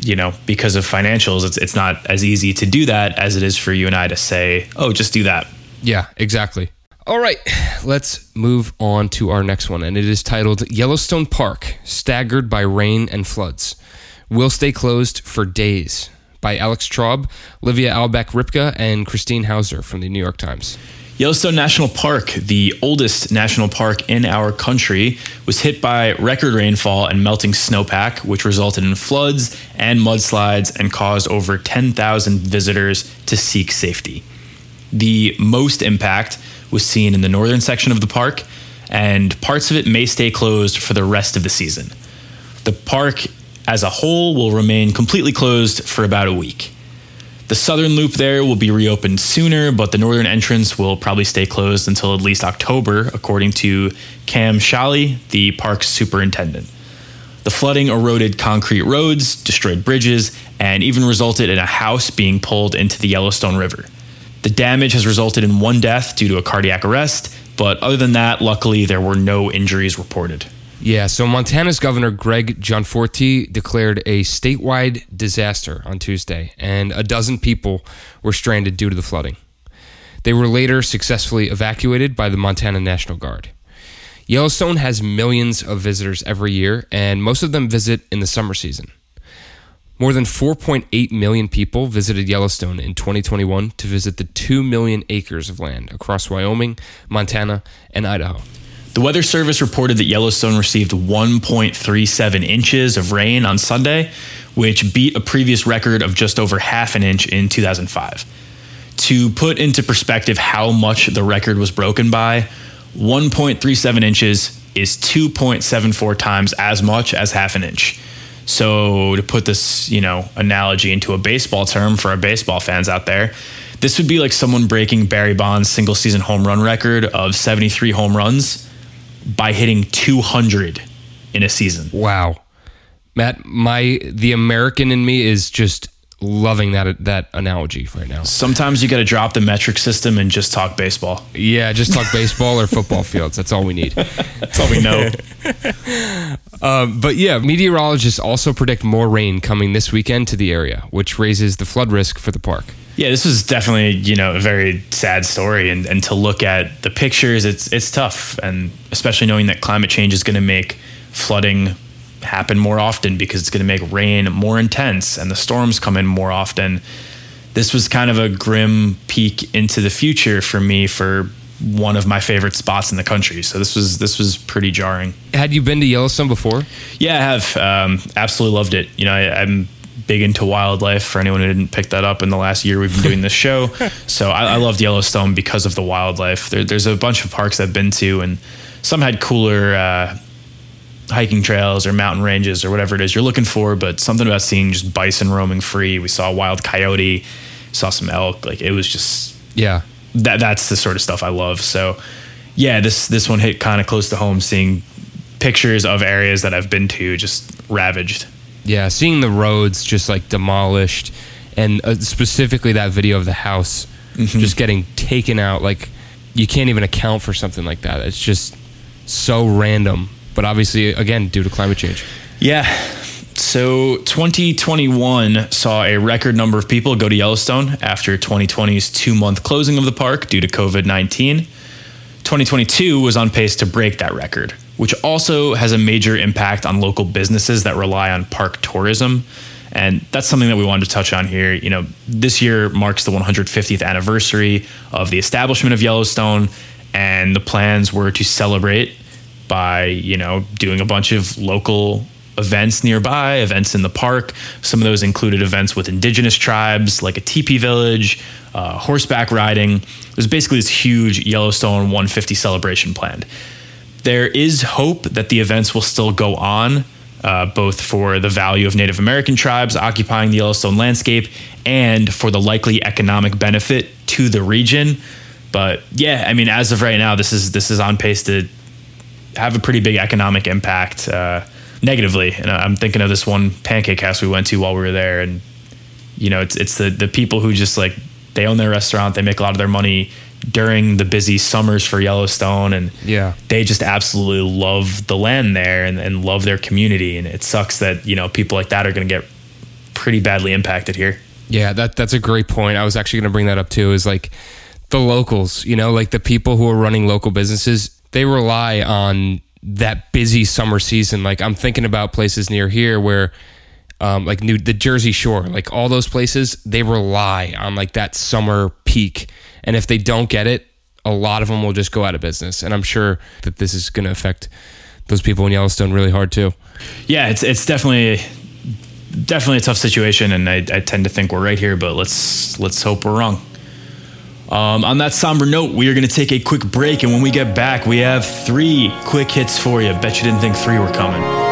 you 0.00 0.16
know, 0.16 0.32
because 0.46 0.76
of 0.76 0.86
financials, 0.86 1.44
it's 1.44 1.58
it's 1.58 1.76
not 1.76 2.06
as 2.06 2.24
easy 2.24 2.54
to 2.54 2.64
do 2.64 2.86
that 2.86 3.18
as 3.18 3.36
it 3.36 3.42
is 3.42 3.58
for 3.58 3.74
you 3.74 3.86
and 3.86 3.94
I 3.94 4.08
to 4.08 4.16
say, 4.16 4.70
oh, 4.76 4.94
just 4.94 5.12
do 5.12 5.24
that. 5.24 5.46
Yeah, 5.82 6.06
exactly. 6.16 6.70
All 7.04 7.18
right, 7.18 7.38
let's 7.84 8.34
move 8.36 8.72
on 8.78 9.08
to 9.10 9.30
our 9.30 9.42
next 9.42 9.68
one, 9.68 9.82
and 9.82 9.96
it 9.96 10.04
is 10.04 10.22
titled 10.22 10.70
Yellowstone 10.70 11.26
Park 11.26 11.76
Staggered 11.82 12.48
by 12.48 12.60
Rain 12.60 13.08
and 13.10 13.26
Floods. 13.26 13.74
Will 14.30 14.50
stay 14.50 14.70
closed 14.70 15.20
for 15.20 15.44
days 15.44 16.08
by 16.40 16.56
Alex 16.56 16.88
Traub, 16.88 17.28
Livia 17.60 17.92
Albeck 17.92 18.26
Ripka, 18.26 18.74
and 18.78 19.04
Christine 19.04 19.44
Hauser 19.44 19.82
from 19.82 20.00
the 20.00 20.08
New 20.08 20.20
York 20.20 20.36
Times. 20.36 20.78
Yellowstone 21.18 21.54
National 21.54 21.88
Park, 21.88 22.32
the 22.32 22.72
oldest 22.82 23.32
national 23.32 23.68
park 23.68 24.08
in 24.08 24.24
our 24.24 24.50
country, 24.50 25.18
was 25.44 25.60
hit 25.60 25.80
by 25.80 26.12
record 26.14 26.54
rainfall 26.54 27.06
and 27.06 27.22
melting 27.22 27.52
snowpack, 27.52 28.24
which 28.24 28.44
resulted 28.44 28.82
in 28.84 28.94
floods 28.94 29.60
and 29.74 30.00
mudslides 30.00 30.74
and 30.78 30.92
caused 30.92 31.28
over 31.28 31.58
10,000 31.58 32.38
visitors 32.38 33.12
to 33.26 33.36
seek 33.36 33.70
safety. 33.70 34.22
The 34.92 35.34
most 35.38 35.82
impact 35.82 36.38
was 36.70 36.84
seen 36.84 37.14
in 37.14 37.20
the 37.20 37.28
northern 37.28 37.60
section 37.60 37.92
of 37.92 38.00
the 38.00 38.06
park, 38.06 38.42
and 38.90 39.40
parts 39.40 39.70
of 39.70 39.76
it 39.76 39.86
may 39.86 40.06
stay 40.06 40.30
closed 40.30 40.78
for 40.78 40.94
the 40.94 41.04
rest 41.04 41.36
of 41.36 41.42
the 41.42 41.48
season. 41.48 41.92
The 42.64 42.72
park 42.72 43.26
as 43.66 43.82
a 43.82 43.90
whole 43.90 44.34
will 44.34 44.52
remain 44.52 44.92
completely 44.92 45.32
closed 45.32 45.88
for 45.88 46.04
about 46.04 46.28
a 46.28 46.32
week. 46.32 46.72
The 47.48 47.54
southern 47.54 47.92
loop 47.92 48.12
there 48.12 48.44
will 48.44 48.56
be 48.56 48.70
reopened 48.70 49.20
sooner, 49.20 49.72
but 49.72 49.92
the 49.92 49.98
northern 49.98 50.26
entrance 50.26 50.78
will 50.78 50.96
probably 50.96 51.24
stay 51.24 51.44
closed 51.44 51.86
until 51.86 52.14
at 52.14 52.22
least 52.22 52.44
October, 52.44 53.08
according 53.12 53.52
to 53.52 53.90
Cam 54.26 54.58
Sholly, 54.58 55.18
the 55.30 55.52
park's 55.52 55.88
superintendent. 55.88 56.70
The 57.44 57.50
flooding 57.50 57.88
eroded 57.88 58.38
concrete 58.38 58.82
roads, 58.82 59.42
destroyed 59.42 59.84
bridges, 59.84 60.36
and 60.60 60.82
even 60.82 61.04
resulted 61.04 61.50
in 61.50 61.58
a 61.58 61.66
house 61.66 62.08
being 62.08 62.40
pulled 62.40 62.74
into 62.74 62.98
the 62.98 63.08
Yellowstone 63.08 63.56
River. 63.56 63.84
The 64.42 64.50
damage 64.50 64.92
has 64.94 65.06
resulted 65.06 65.44
in 65.44 65.60
one 65.60 65.80
death 65.80 66.16
due 66.16 66.26
to 66.28 66.36
a 66.36 66.42
cardiac 66.42 66.84
arrest, 66.84 67.32
but 67.56 67.78
other 67.78 67.96
than 67.96 68.12
that, 68.14 68.40
luckily, 68.40 68.86
there 68.86 69.00
were 69.00 69.14
no 69.14 69.52
injuries 69.52 69.98
reported. 69.98 70.46
Yeah, 70.80 71.06
so 71.06 71.28
Montana's 71.28 71.78
Governor 71.78 72.10
Greg 72.10 72.60
Gianforte 72.60 73.46
declared 73.46 74.02
a 74.04 74.22
statewide 74.22 75.04
disaster 75.16 75.80
on 75.84 76.00
Tuesday, 76.00 76.54
and 76.58 76.90
a 76.90 77.04
dozen 77.04 77.38
people 77.38 77.86
were 78.24 78.32
stranded 78.32 78.76
due 78.76 78.90
to 78.90 78.96
the 78.96 79.02
flooding. 79.02 79.36
They 80.24 80.32
were 80.32 80.48
later 80.48 80.82
successfully 80.82 81.48
evacuated 81.48 82.16
by 82.16 82.28
the 82.28 82.36
Montana 82.36 82.80
National 82.80 83.16
Guard. 83.16 83.50
Yellowstone 84.26 84.76
has 84.76 85.02
millions 85.02 85.62
of 85.62 85.78
visitors 85.78 86.24
every 86.24 86.50
year, 86.50 86.88
and 86.90 87.22
most 87.22 87.44
of 87.44 87.52
them 87.52 87.68
visit 87.68 88.00
in 88.10 88.18
the 88.18 88.26
summer 88.26 88.54
season. 88.54 88.86
More 89.98 90.12
than 90.12 90.24
4.8 90.24 91.12
million 91.12 91.48
people 91.48 91.86
visited 91.86 92.28
Yellowstone 92.28 92.80
in 92.80 92.94
2021 92.94 93.72
to 93.76 93.86
visit 93.86 94.16
the 94.16 94.24
2 94.24 94.62
million 94.62 95.04
acres 95.08 95.48
of 95.48 95.60
land 95.60 95.92
across 95.92 96.28
Wyoming, 96.28 96.78
Montana, 97.08 97.62
and 97.92 98.06
Idaho. 98.06 98.40
The 98.94 99.00
Weather 99.00 99.22
Service 99.22 99.62
reported 99.62 99.96
that 99.98 100.04
Yellowstone 100.04 100.58
received 100.58 100.90
1.37 100.90 102.44
inches 102.44 102.96
of 102.96 103.12
rain 103.12 103.46
on 103.46 103.56
Sunday, 103.56 104.10
which 104.54 104.92
beat 104.92 105.16
a 105.16 105.20
previous 105.20 105.66
record 105.66 106.02
of 106.02 106.14
just 106.14 106.38
over 106.38 106.58
half 106.58 106.94
an 106.94 107.02
inch 107.02 107.26
in 107.26 107.48
2005. 107.48 108.24
To 108.96 109.30
put 109.30 109.58
into 109.58 109.82
perspective 109.82 110.36
how 110.36 110.72
much 110.72 111.06
the 111.06 111.22
record 111.22 111.56
was 111.56 111.70
broken 111.70 112.10
by, 112.10 112.48
1.37 112.96 114.02
inches 114.02 114.60
is 114.74 114.96
2.74 114.98 116.18
times 116.18 116.52
as 116.54 116.82
much 116.82 117.14
as 117.14 117.32
half 117.32 117.56
an 117.56 117.64
inch. 117.64 117.98
So 118.46 119.16
to 119.16 119.22
put 119.22 119.44
this, 119.44 119.88
you 119.88 120.00
know, 120.00 120.28
analogy 120.36 120.92
into 120.92 121.12
a 121.14 121.18
baseball 121.18 121.66
term 121.66 121.96
for 121.96 122.10
our 122.10 122.16
baseball 122.16 122.60
fans 122.60 122.88
out 122.88 123.06
there, 123.06 123.32
this 123.80 123.98
would 123.98 124.08
be 124.08 124.18
like 124.20 124.32
someone 124.32 124.66
breaking 124.66 125.06
Barry 125.06 125.34
Bonds' 125.34 125.68
single 125.68 125.94
season 125.94 126.20
home 126.20 126.46
run 126.46 126.60
record 126.60 127.04
of 127.06 127.34
73 127.34 127.90
home 127.90 128.16
runs 128.16 128.68
by 129.36 129.52
hitting 129.52 129.84
200 129.84 130.80
in 131.34 131.42
a 131.42 131.48
season. 131.48 131.90
Wow. 131.92 132.36
Matt, 133.14 133.44
my 133.44 133.98
the 134.04 134.32
American 134.32 134.90
in 134.90 135.04
me 135.04 135.22
is 135.22 135.50
just 135.50 135.88
loving 136.22 136.72
that 136.72 137.04
that 137.04 137.28
analogy 137.34 137.88
right 137.94 138.08
now. 138.08 138.22
Sometimes 138.22 138.82
you 138.82 138.88
got 138.88 138.98
to 138.98 139.04
drop 139.04 139.32
the 139.32 139.40
metric 139.40 139.78
system 139.78 140.18
and 140.18 140.30
just 140.30 140.52
talk 140.52 140.76
baseball. 140.76 141.24
Yeah, 141.34 141.72
just 141.72 141.92
talk 141.92 142.10
baseball 142.12 142.60
or 142.60 142.66
football 142.66 143.02
fields. 143.02 143.36
That's 143.36 143.52
all 143.52 143.64
we 143.64 143.74
need. 143.74 143.92
That's 143.92 144.58
all 144.60 144.70
we 144.70 144.80
know. 144.80 145.10
um, 146.62 147.00
but 147.00 147.16
yeah, 147.16 147.38
meteorologists 147.38 148.18
also 148.18 148.52
predict 148.52 148.84
more 148.84 149.08
rain 149.08 149.40
coming 149.40 149.72
this 149.72 149.92
weekend 149.92 150.28
to 150.28 150.36
the 150.36 150.52
area, 150.52 150.84
which 150.90 151.18
raises 151.18 151.56
the 151.56 151.64
flood 151.64 151.92
risk 151.92 152.18
for 152.18 152.30
the 152.30 152.38
park. 152.38 152.64
Yeah, 152.96 153.08
this 153.08 153.24
was 153.24 153.42
definitely 153.42 153.90
you 153.90 154.16
know 154.16 154.36
a 154.36 154.40
very 154.40 154.82
sad 154.90 155.24
story, 155.24 155.70
and, 155.70 155.86
and 155.86 156.02
to 156.04 156.14
look 156.14 156.42
at 156.42 156.82
the 156.82 156.90
pictures, 156.90 157.44
it's 157.44 157.72
it's 157.72 157.90
tough, 157.90 158.38
and 158.42 158.70
especially 158.90 159.26
knowing 159.26 159.46
that 159.46 159.60
climate 159.60 159.90
change 159.90 160.12
is 160.12 160.22
going 160.22 160.34
to 160.34 160.40
make 160.40 160.76
flooding 161.10 161.74
happen 162.24 162.58
more 162.58 162.78
often 162.78 163.16
because 163.16 163.40
it's 163.40 163.50
going 163.50 163.60
to 163.60 163.66
make 163.66 163.92
rain 163.92 164.30
more 164.32 164.58
intense 164.58 165.18
and 165.18 165.30
the 165.30 165.36
storms 165.36 165.78
come 165.78 165.96
in 165.96 166.06
more 166.06 166.32
often. 166.32 166.80
This 167.54 167.74
was 167.74 167.88
kind 167.88 168.10
of 168.10 168.18
a 168.18 168.28
grim 168.28 168.96
peek 169.08 169.54
into 169.54 169.80
the 169.80 169.90
future 169.90 170.40
for 170.40 170.60
me 170.60 170.86
for 170.86 171.28
one 171.62 171.96
of 171.96 172.06
my 172.06 172.20
favorite 172.20 172.54
spots 172.54 172.90
in 172.90 172.96
the 172.96 173.04
country. 173.04 173.42
So 173.42 173.58
this 173.58 173.76
was 173.76 173.98
this 173.98 174.18
was 174.18 174.36
pretty 174.36 174.70
jarring. 174.70 175.14
Had 175.32 175.52
you 175.52 175.62
been 175.62 175.80
to 175.80 175.86
Yellowstone 175.86 176.28
before? 176.28 176.62
Yeah, 176.98 177.14
I 177.14 177.20
have. 177.20 177.56
Um, 177.56 178.00
absolutely 178.16 178.56
loved 178.56 178.74
it. 178.74 178.88
You 178.96 179.04
know, 179.04 179.12
I, 179.12 179.42
I'm 179.42 179.68
big 180.06 180.22
into 180.22 180.44
wildlife. 180.44 181.04
For 181.04 181.20
anyone 181.20 181.40
who 181.40 181.46
didn't 181.46 181.68
pick 181.68 181.90
that 181.90 182.04
up 182.04 182.22
in 182.22 182.30
the 182.30 182.36
last 182.36 182.64
year 182.64 182.80
we've 182.80 182.92
been 182.92 183.02
doing 183.02 183.20
this 183.20 183.32
show, 183.32 183.66
so 184.06 184.30
I, 184.30 184.54
I 184.54 184.56
loved 184.56 184.80
Yellowstone 184.80 185.34
because 185.34 185.66
of 185.66 185.74
the 185.74 185.82
wildlife. 185.82 186.50
There, 186.50 186.64
there's 186.64 186.86
a 186.86 186.96
bunch 186.96 187.24
of 187.24 187.30
parks 187.30 187.60
I've 187.60 187.72
been 187.72 187.90
to, 187.92 188.20
and 188.20 188.38
some 188.82 189.00
had 189.00 189.20
cooler. 189.20 189.74
Uh, 189.74 190.18
hiking 191.12 191.42
trails 191.42 191.86
or 191.86 191.92
mountain 191.92 192.22
ranges 192.22 192.64
or 192.64 192.70
whatever 192.70 192.94
it 192.94 193.00
is 193.00 193.14
you're 193.14 193.22
looking 193.22 193.44
for, 193.44 193.76
but 193.76 194.00
something 194.00 194.26
about 194.26 194.42
seeing 194.42 194.72
just 194.72 194.92
bison 194.92 195.30
roaming 195.30 195.60
free. 195.60 195.98
We 195.98 196.08
saw 196.08 196.30
a 196.30 196.34
wild 196.34 196.64
coyote, 196.64 197.24
saw 197.72 197.90
some 197.90 198.10
elk. 198.10 198.44
Like 198.44 198.60
it 198.60 198.72
was 198.72 198.88
just 198.88 199.36
yeah. 199.54 199.82
That 200.14 200.40
that's 200.40 200.68
the 200.68 200.76
sort 200.76 200.96
of 200.96 201.02
stuff 201.02 201.22
I 201.22 201.28
love. 201.28 201.60
So 201.60 201.96
yeah, 202.56 202.80
this 202.80 203.08
this 203.08 203.28
one 203.28 203.38
hit 203.38 203.60
kind 203.60 203.80
of 203.80 203.86
close 203.86 204.08
to 204.10 204.16
home. 204.16 204.40
Seeing 204.40 204.82
pictures 205.38 205.84
of 205.84 206.02
areas 206.02 206.42
that 206.42 206.54
I've 206.54 206.70
been 206.70 206.88
to 206.88 207.16
just 207.16 207.50
ravaged. 207.68 208.26
Yeah, 208.64 208.88
seeing 208.88 209.20
the 209.20 209.30
roads 209.30 209.84
just 209.84 210.08
like 210.08 210.28
demolished, 210.28 211.12
and 211.56 211.84
uh, 211.84 211.94
specifically 211.96 212.72
that 212.72 212.90
video 212.90 213.16
of 213.16 213.24
the 213.24 213.32
house 213.32 213.86
mm-hmm. 214.14 214.38
just 214.38 214.56
getting 214.56 214.84
taken 214.96 215.38
out. 215.38 215.62
Like 215.62 215.88
you 216.34 216.46
can't 216.46 216.70
even 216.70 216.82
account 216.82 217.22
for 217.22 217.34
something 217.34 217.64
like 217.64 217.82
that. 217.82 218.00
It's 218.00 218.18
just 218.18 218.56
so 219.06 219.46
random 219.46 220.08
but 220.34 220.44
obviously, 220.44 220.90
again, 220.90 221.28
due 221.28 221.42
to 221.42 221.50
climate 221.50 221.78
change. 221.78 222.04
Yeah. 222.38 222.64
So 223.34 223.96
2021 223.98 225.50
saw 225.50 225.84
a 225.84 225.96
record 225.96 226.36
number 226.36 226.58
of 226.58 226.68
people 226.68 226.96
go 226.96 227.08
to 227.08 227.14
Yellowstone 227.14 227.76
after 227.80 228.18
2020's 228.18 228.90
two 228.90 229.14
month 229.14 229.42
closing 229.42 229.78
of 229.78 229.84
the 229.84 229.92
park 229.92 230.28
due 230.28 230.40
to 230.40 230.46
COVID 230.46 230.86
19. 230.86 231.38
2022 231.38 233.00
was 233.00 233.16
on 233.16 233.30
pace 233.30 233.56
to 233.56 233.66
break 233.66 233.98
that 233.98 234.14
record, 234.14 234.52
which 234.76 234.94
also 235.02 235.54
has 235.54 235.72
a 235.72 235.78
major 235.78 236.16
impact 236.16 236.66
on 236.66 236.80
local 236.80 237.04
businesses 237.04 237.64
that 237.64 237.76
rely 237.76 238.10
on 238.10 238.24
park 238.26 238.60
tourism. 238.60 239.24
And 239.72 240.02
that's 240.12 240.26
something 240.26 240.48
that 240.48 240.56
we 240.56 240.64
wanted 240.64 240.84
to 240.84 240.90
touch 240.90 241.12
on 241.12 241.26
here. 241.26 241.54
You 241.54 241.70
know, 241.70 241.86
this 242.06 242.42
year 242.42 242.68
marks 242.68 243.04
the 243.04 243.12
150th 243.12 243.82
anniversary 243.82 244.66
of 244.92 245.10
the 245.10 245.18
establishment 245.18 245.72
of 245.72 245.80
Yellowstone, 245.80 246.48
and 246.92 247.34
the 247.34 247.40
plans 247.40 247.92
were 247.92 248.10
to 248.10 248.24
celebrate 248.24 248.94
by 249.52 249.84
you 249.84 250.16
know 250.16 250.44
doing 250.54 250.80
a 250.80 250.84
bunch 250.86 251.12
of 251.12 251.36
local 251.36 252.06
events 252.38 252.82
nearby, 252.82 253.36
events 253.36 253.74
in 253.74 253.82
the 253.82 253.90
park. 253.90 254.32
Some 254.62 254.80
of 254.80 254.84
those 254.84 255.02
included 255.02 255.42
events 255.42 255.76
with 255.76 255.90
indigenous 255.90 256.34
tribes, 256.34 257.02
like 257.02 257.18
a 257.18 257.20
teepee 257.20 257.58
village, 257.58 258.18
uh, 258.54 258.78
horseback 258.78 259.30
riding. 259.30 259.82
There's 260.14 260.26
basically 260.26 260.56
this 260.56 260.70
huge 260.70 261.26
Yellowstone 261.26 261.90
150 261.90 262.34
celebration 262.34 262.94
planned. 262.94 263.26
There 264.04 264.26
is 264.26 264.62
hope 264.62 265.02
that 265.02 265.28
the 265.28 265.40
events 265.40 265.74
will 265.74 265.82
still 265.82 266.12
go 266.12 266.34
on, 266.36 266.86
uh, 267.22 267.44
both 267.44 267.78
for 267.78 268.20
the 268.20 268.30
value 268.30 268.66
of 268.66 268.74
Native 268.74 268.98
American 268.98 269.36
tribes 269.36 269.76
occupying 269.76 270.30
the 270.30 270.38
Yellowstone 270.38 270.78
landscape 270.78 271.28
and 271.66 272.12
for 272.12 272.30
the 272.30 272.40
likely 272.40 272.82
economic 272.82 273.38
benefit 273.38 273.88
to 274.06 274.30
the 274.30 274.42
region. 274.42 274.96
But 275.52 275.82
yeah, 275.92 276.24
I 276.26 276.32
mean, 276.32 276.48
as 276.48 276.72
of 276.72 276.80
right 276.80 276.96
now, 276.96 277.16
this 277.16 277.34
is 277.34 277.52
this 277.52 277.70
is 277.70 277.80
on 277.80 277.98
pace 277.98 278.22
to 278.22 278.48
have 279.36 279.56
a 279.56 279.60
pretty 279.60 279.80
big 279.80 279.96
economic 279.96 280.46
impact 280.46 281.08
uh, 281.08 281.44
negatively. 281.82 282.32
And 282.32 282.50
I'm 282.50 282.76
thinking 282.76 283.02
of 283.02 283.08
this 283.08 283.26
one 283.26 283.50
pancake 283.50 284.00
house 284.00 284.22
we 284.22 284.28
went 284.28 284.46
to 284.48 284.60
while 284.60 284.74
we 284.74 284.80
were 284.80 284.92
there, 284.92 285.20
and 285.20 285.40
you 286.16 286.30
know, 286.30 286.40
it's 286.40 286.56
it's 286.56 286.78
the 286.78 286.90
the 286.90 287.08
people 287.08 287.40
who 287.40 287.52
just 287.52 287.76
like 287.76 287.94
they 288.34 288.46
own 288.46 288.56
their 288.56 288.70
restaurant, 288.70 289.14
they 289.14 289.22
make 289.22 289.40
a 289.40 289.42
lot 289.42 289.50
of 289.50 289.58
their 289.58 289.68
money 289.68 290.10
during 290.50 290.96
the 290.96 291.04
busy 291.04 291.38
summers 291.38 291.84
for 291.84 292.00
Yellowstone, 292.00 292.72
and 292.72 292.92
yeah, 293.04 293.34
they 293.48 293.64
just 293.64 293.82
absolutely 293.82 294.58
love 294.58 295.06
the 295.06 295.16
land 295.16 295.56
there 295.56 295.84
and, 295.84 295.98
and 295.98 296.24
love 296.24 296.44
their 296.44 296.58
community. 296.58 297.16
And 297.16 297.26
it 297.26 297.42
sucks 297.42 297.78
that 297.80 298.06
you 298.06 298.16
know 298.16 298.28
people 298.28 298.56
like 298.56 298.70
that 298.70 298.86
are 298.86 298.92
going 298.92 299.06
to 299.06 299.14
get 299.14 299.24
pretty 299.94 300.20
badly 300.20 300.52
impacted 300.52 300.96
here. 300.96 301.18
Yeah, 301.48 301.72
that 301.74 301.96
that's 301.96 302.12
a 302.12 302.18
great 302.18 302.48
point. 302.48 302.76
I 302.76 302.84
was 302.84 302.96
actually 302.96 303.20
going 303.20 303.30
to 303.30 303.32
bring 303.32 303.46
that 303.46 303.58
up 303.58 303.68
too. 303.68 303.92
Is 303.92 304.06
like 304.06 304.30
the 304.90 305.00
locals, 305.00 305.64
you 305.64 305.76
know, 305.76 305.92
like 305.92 306.10
the 306.10 306.20
people 306.20 306.56
who 306.56 306.68
are 306.68 306.76
running 306.76 307.06
local 307.06 307.30
businesses 307.30 308.01
they 308.12 308.24
rely 308.24 308.82
on 308.82 309.40
that 309.62 310.12
busy 310.12 310.44
summer 310.44 310.78
season. 310.78 311.22
Like 311.22 311.40
I'm 311.40 311.54
thinking 311.54 311.84
about 311.84 312.12
places 312.12 312.50
near 312.50 312.68
here 312.68 313.00
where, 313.00 313.32
um, 314.00 314.24
like 314.24 314.42
New 314.42 314.58
the 314.58 314.72
Jersey 314.72 315.12
Shore, 315.12 315.42
like 315.42 315.72
all 315.72 315.88
those 315.88 316.08
places, 316.08 316.62
they 316.64 316.82
rely 316.82 317.54
on 317.58 317.74
like 317.74 317.92
that 317.92 318.14
summer 318.14 318.70
peak. 318.84 319.30
And 319.64 319.76
if 319.76 319.86
they 319.86 319.98
don't 319.98 320.28
get 320.28 320.46
it, 320.46 320.66
a 321.04 321.12
lot 321.12 321.42
of 321.42 321.48
them 321.48 321.62
will 321.62 321.72
just 321.72 321.92
go 321.92 322.04
out 322.04 322.14
of 322.14 322.20
business. 322.20 322.62
And 322.62 322.72
I'm 322.72 322.82
sure 322.82 323.18
that 323.42 323.56
this 323.56 323.74
is 323.74 323.90
going 323.90 324.04
to 324.04 324.10
affect 324.10 324.48
those 325.06 325.22
people 325.22 325.46
in 325.46 325.52
Yellowstone 325.52 325.92
really 325.92 326.10
hard 326.10 326.32
too. 326.32 326.52
Yeah, 327.06 327.28
it's 327.28 327.42
it's 327.42 327.66
definitely 327.66 328.20
definitely 329.24 329.58
a 329.58 329.60
tough 329.60 329.76
situation, 329.76 330.32
and 330.32 330.48
I, 330.48 330.56
I 330.56 330.80
tend 330.80 331.04
to 331.04 331.10
think 331.10 331.32
we're 331.32 331.44
right 331.44 331.58
here, 331.58 331.76
but 331.76 331.94
let's 331.94 332.58
let's 332.58 332.82
hope 332.82 333.04
we're 333.04 333.18
wrong. 333.18 333.40
Um, 334.52 334.84
on 334.84 334.98
that 334.98 335.14
somber 335.14 335.46
note, 335.46 335.72
we 335.72 335.88
are 335.88 335.94
going 335.94 336.06
to 336.06 336.14
take 336.14 336.30
a 336.30 336.38
quick 336.38 336.62
break, 336.62 337.04
and 337.04 337.12
when 337.12 337.22
we 337.22 337.30
get 337.30 337.54
back, 337.54 337.86
we 337.86 337.98
have 337.98 338.26
three 338.26 338.94
quick 339.06 339.30
hits 339.30 339.58
for 339.58 339.80
you. 339.80 339.94
Bet 339.94 340.18
you 340.18 340.24
didn't 340.24 340.40
think 340.40 340.56
three 340.56 340.78
were 340.78 340.92
coming. 340.92 341.51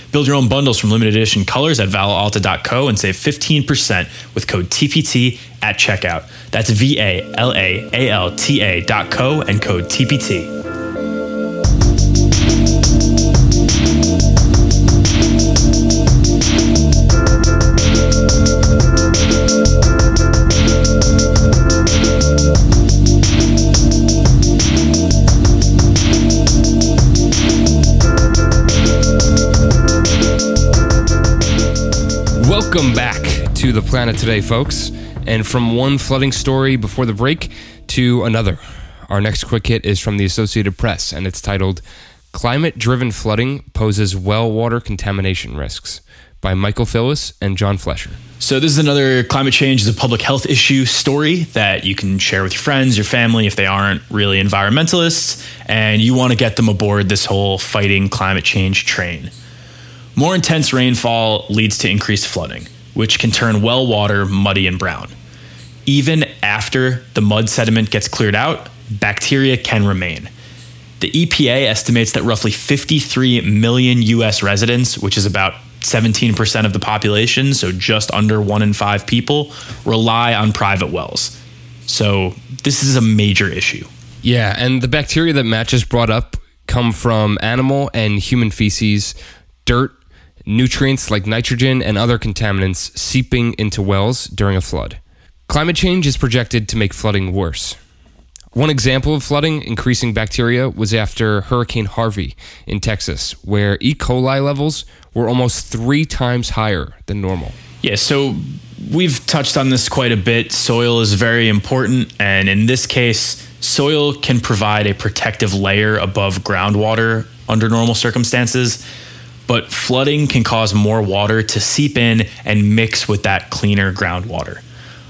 Build 0.11 0.27
your 0.27 0.35
own 0.35 0.49
bundles 0.49 0.77
from 0.77 0.91
limited 0.91 1.15
edition 1.15 1.45
colors 1.45 1.79
at 1.79 1.89
ValaAlta.co 1.89 2.87
and 2.87 2.99
save 2.99 3.15
15% 3.15 4.35
with 4.35 4.47
code 4.47 4.65
TPT 4.65 5.39
at 5.61 5.77
checkout. 5.77 6.29
That's 6.51 6.69
V 6.69 6.99
A 6.99 7.31
L 7.35 7.53
A 7.53 7.89
A 7.93 8.09
L 8.09 8.35
T 8.35 8.61
A 8.61 8.81
dot 8.81 9.11
co 9.11 9.41
and 9.41 9.61
code 9.61 9.85
TPT. 9.85 10.70
Welcome 32.81 32.95
back 32.95 33.53
to 33.57 33.71
the 33.71 33.83
planet 33.83 34.17
today, 34.17 34.41
folks. 34.41 34.89
And 35.27 35.45
from 35.45 35.75
one 35.75 35.99
flooding 35.99 36.31
story 36.31 36.77
before 36.77 37.05
the 37.05 37.13
break 37.13 37.51
to 37.89 38.23
another. 38.23 38.57
Our 39.07 39.21
next 39.21 39.43
quick 39.43 39.67
hit 39.67 39.85
is 39.85 39.99
from 39.99 40.17
the 40.17 40.25
Associated 40.25 40.79
Press, 40.79 41.13
and 41.13 41.27
it's 41.27 41.39
titled 41.41 41.83
Climate 42.31 42.79
Driven 42.79 43.11
Flooding 43.11 43.69
Poses 43.73 44.17
Well 44.17 44.51
Water 44.51 44.79
Contamination 44.79 45.55
Risks 45.55 46.01
by 46.41 46.55
Michael 46.55 46.87
Phillis 46.87 47.35
and 47.39 47.55
John 47.55 47.77
Flesher. 47.77 48.09
So, 48.39 48.59
this 48.59 48.71
is 48.71 48.79
another 48.79 49.23
climate 49.25 49.53
change 49.53 49.83
is 49.83 49.87
a 49.87 49.93
public 49.93 50.23
health 50.23 50.47
issue 50.47 50.85
story 50.85 51.43
that 51.53 51.83
you 51.83 51.93
can 51.93 52.17
share 52.17 52.41
with 52.41 52.53
your 52.53 52.63
friends, 52.63 52.97
your 52.97 53.05
family, 53.05 53.45
if 53.45 53.55
they 53.55 53.67
aren't 53.67 54.01
really 54.09 54.41
environmentalists, 54.41 55.47
and 55.67 56.01
you 56.01 56.15
want 56.15 56.31
to 56.31 56.35
get 56.35 56.55
them 56.55 56.67
aboard 56.67 57.09
this 57.09 57.25
whole 57.25 57.59
fighting 57.59 58.09
climate 58.09 58.43
change 58.43 58.87
train. 58.87 59.29
More 60.15 60.35
intense 60.35 60.73
rainfall 60.73 61.45
leads 61.49 61.77
to 61.79 61.89
increased 61.89 62.27
flooding, 62.27 62.67
which 62.93 63.19
can 63.19 63.31
turn 63.31 63.61
well 63.61 63.87
water 63.87 64.25
muddy 64.25 64.67
and 64.67 64.77
brown. 64.77 65.09
Even 65.85 66.25
after 66.43 67.03
the 67.13 67.21
mud 67.21 67.49
sediment 67.49 67.89
gets 67.89 68.07
cleared 68.07 68.35
out, 68.35 68.69
bacteria 68.89 69.57
can 69.57 69.85
remain. 69.85 70.29
The 70.99 71.09
EPA 71.11 71.65
estimates 71.65 72.11
that 72.11 72.23
roughly 72.23 72.51
53 72.51 73.41
million 73.41 74.01
US 74.03 74.43
residents, 74.43 74.99
which 74.99 75.17
is 75.17 75.25
about 75.25 75.53
17% 75.79 76.65
of 76.65 76.73
the 76.73 76.79
population, 76.79 77.53
so 77.53 77.71
just 77.71 78.13
under 78.13 78.39
one 78.39 78.61
in 78.61 78.73
five 78.73 79.07
people, 79.07 79.51
rely 79.83 80.35
on 80.35 80.53
private 80.53 80.91
wells. 80.91 81.41
So 81.87 82.35
this 82.63 82.83
is 82.83 82.95
a 82.95 83.01
major 83.01 83.47
issue. 83.47 83.85
Yeah, 84.21 84.53
and 84.57 84.81
the 84.81 84.87
bacteria 84.87 85.33
that 85.33 85.43
Matt 85.43 85.69
just 85.69 85.89
brought 85.89 86.11
up 86.11 86.37
come 86.67 86.91
from 86.91 87.39
animal 87.41 87.89
and 87.93 88.19
human 88.19 88.51
feces, 88.51 89.15
dirt, 89.65 89.91
nutrients 90.45 91.11
like 91.11 91.25
nitrogen 91.25 91.81
and 91.81 91.97
other 91.97 92.17
contaminants 92.17 92.97
seeping 92.97 93.53
into 93.53 93.81
wells 93.81 94.25
during 94.25 94.57
a 94.57 94.61
flood. 94.61 94.99
Climate 95.47 95.75
change 95.75 96.07
is 96.07 96.17
projected 96.17 96.69
to 96.69 96.77
make 96.77 96.93
flooding 96.93 97.33
worse. 97.33 97.75
One 98.53 98.69
example 98.69 99.15
of 99.15 99.23
flooding 99.23 99.61
increasing 99.63 100.13
bacteria 100.13 100.69
was 100.69 100.93
after 100.93 101.41
Hurricane 101.41 101.85
Harvey 101.85 102.35
in 102.67 102.81
Texas, 102.81 103.31
where 103.45 103.77
E. 103.79 103.93
coli 103.93 104.43
levels 104.43 104.83
were 105.13 105.29
almost 105.29 105.67
three 105.67 106.03
times 106.03 106.51
higher 106.51 106.93
than 107.05 107.21
normal. 107.21 107.53
Yeah, 107.81 107.95
so 107.95 108.35
we've 108.91 109.25
touched 109.25 109.55
on 109.55 109.69
this 109.69 109.87
quite 109.87 110.11
a 110.11 110.17
bit. 110.17 110.51
Soil 110.51 110.99
is 110.99 111.13
very 111.13 111.47
important, 111.47 112.13
and 112.19 112.49
in 112.49 112.65
this 112.65 112.85
case, 112.85 113.47
soil 113.61 114.13
can 114.13 114.39
provide 114.41 114.85
a 114.85 114.93
protective 114.93 115.53
layer 115.53 115.97
above 115.97 116.39
groundwater 116.39 117.27
under 117.47 117.69
normal 117.69 117.95
circumstances 117.95 118.85
but 119.51 119.69
flooding 119.69 120.27
can 120.27 120.45
cause 120.45 120.73
more 120.73 121.01
water 121.01 121.43
to 121.43 121.59
seep 121.59 121.97
in 121.97 122.25
and 122.45 122.73
mix 122.73 123.09
with 123.09 123.23
that 123.23 123.49
cleaner 123.49 123.91
groundwater. 123.91 124.61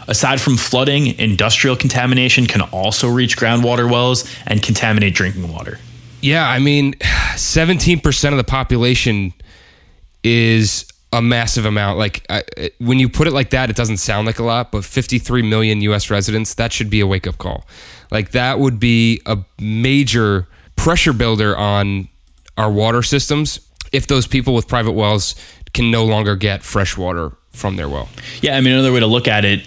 Aside 0.07 0.41
from 0.41 0.57
flooding, 0.57 1.19
industrial 1.19 1.75
contamination 1.75 2.47
can 2.47 2.61
also 2.61 3.07
reach 3.07 3.37
groundwater 3.37 3.87
wells 3.87 4.27
and 4.47 4.63
contaminate 4.63 5.13
drinking 5.13 5.53
water. 5.53 5.77
Yeah, 6.21 6.49
I 6.49 6.57
mean, 6.57 6.95
17% 7.35 8.31
of 8.31 8.37
the 8.37 8.43
population 8.43 9.31
is 10.23 10.91
a 11.13 11.21
massive 11.21 11.65
amount. 11.65 11.99
Like 11.99 12.25
I, 12.27 12.71
when 12.79 12.97
you 12.97 13.09
put 13.09 13.27
it 13.27 13.33
like 13.33 13.51
that, 13.51 13.69
it 13.69 13.75
doesn't 13.75 13.97
sound 13.97 14.25
like 14.25 14.39
a 14.39 14.43
lot, 14.43 14.71
but 14.71 14.83
53 14.83 15.43
million 15.43 15.81
US 15.81 16.09
residents, 16.09 16.55
that 16.55 16.73
should 16.73 16.89
be 16.89 16.99
a 16.99 17.05
wake 17.05 17.27
up 17.27 17.37
call. 17.37 17.67
Like 18.09 18.31
that 18.31 18.57
would 18.57 18.79
be 18.79 19.21
a 19.27 19.37
major 19.59 20.47
pressure 20.75 21.13
builder 21.13 21.55
on 21.55 22.07
our 22.57 22.71
water 22.71 23.03
systems 23.03 23.59
if 23.91 24.07
those 24.07 24.27
people 24.27 24.53
with 24.53 24.67
private 24.67 24.93
wells 24.93 25.35
can 25.73 25.91
no 25.91 26.05
longer 26.05 26.35
get 26.35 26.63
fresh 26.63 26.97
water 26.97 27.31
from 27.51 27.75
their 27.75 27.89
well. 27.89 28.09
Yeah, 28.41 28.57
I 28.57 28.61
mean, 28.61 28.73
another 28.73 28.91
way 28.91 28.99
to 28.99 29.07
look 29.07 29.27
at 29.27 29.45
it, 29.45 29.65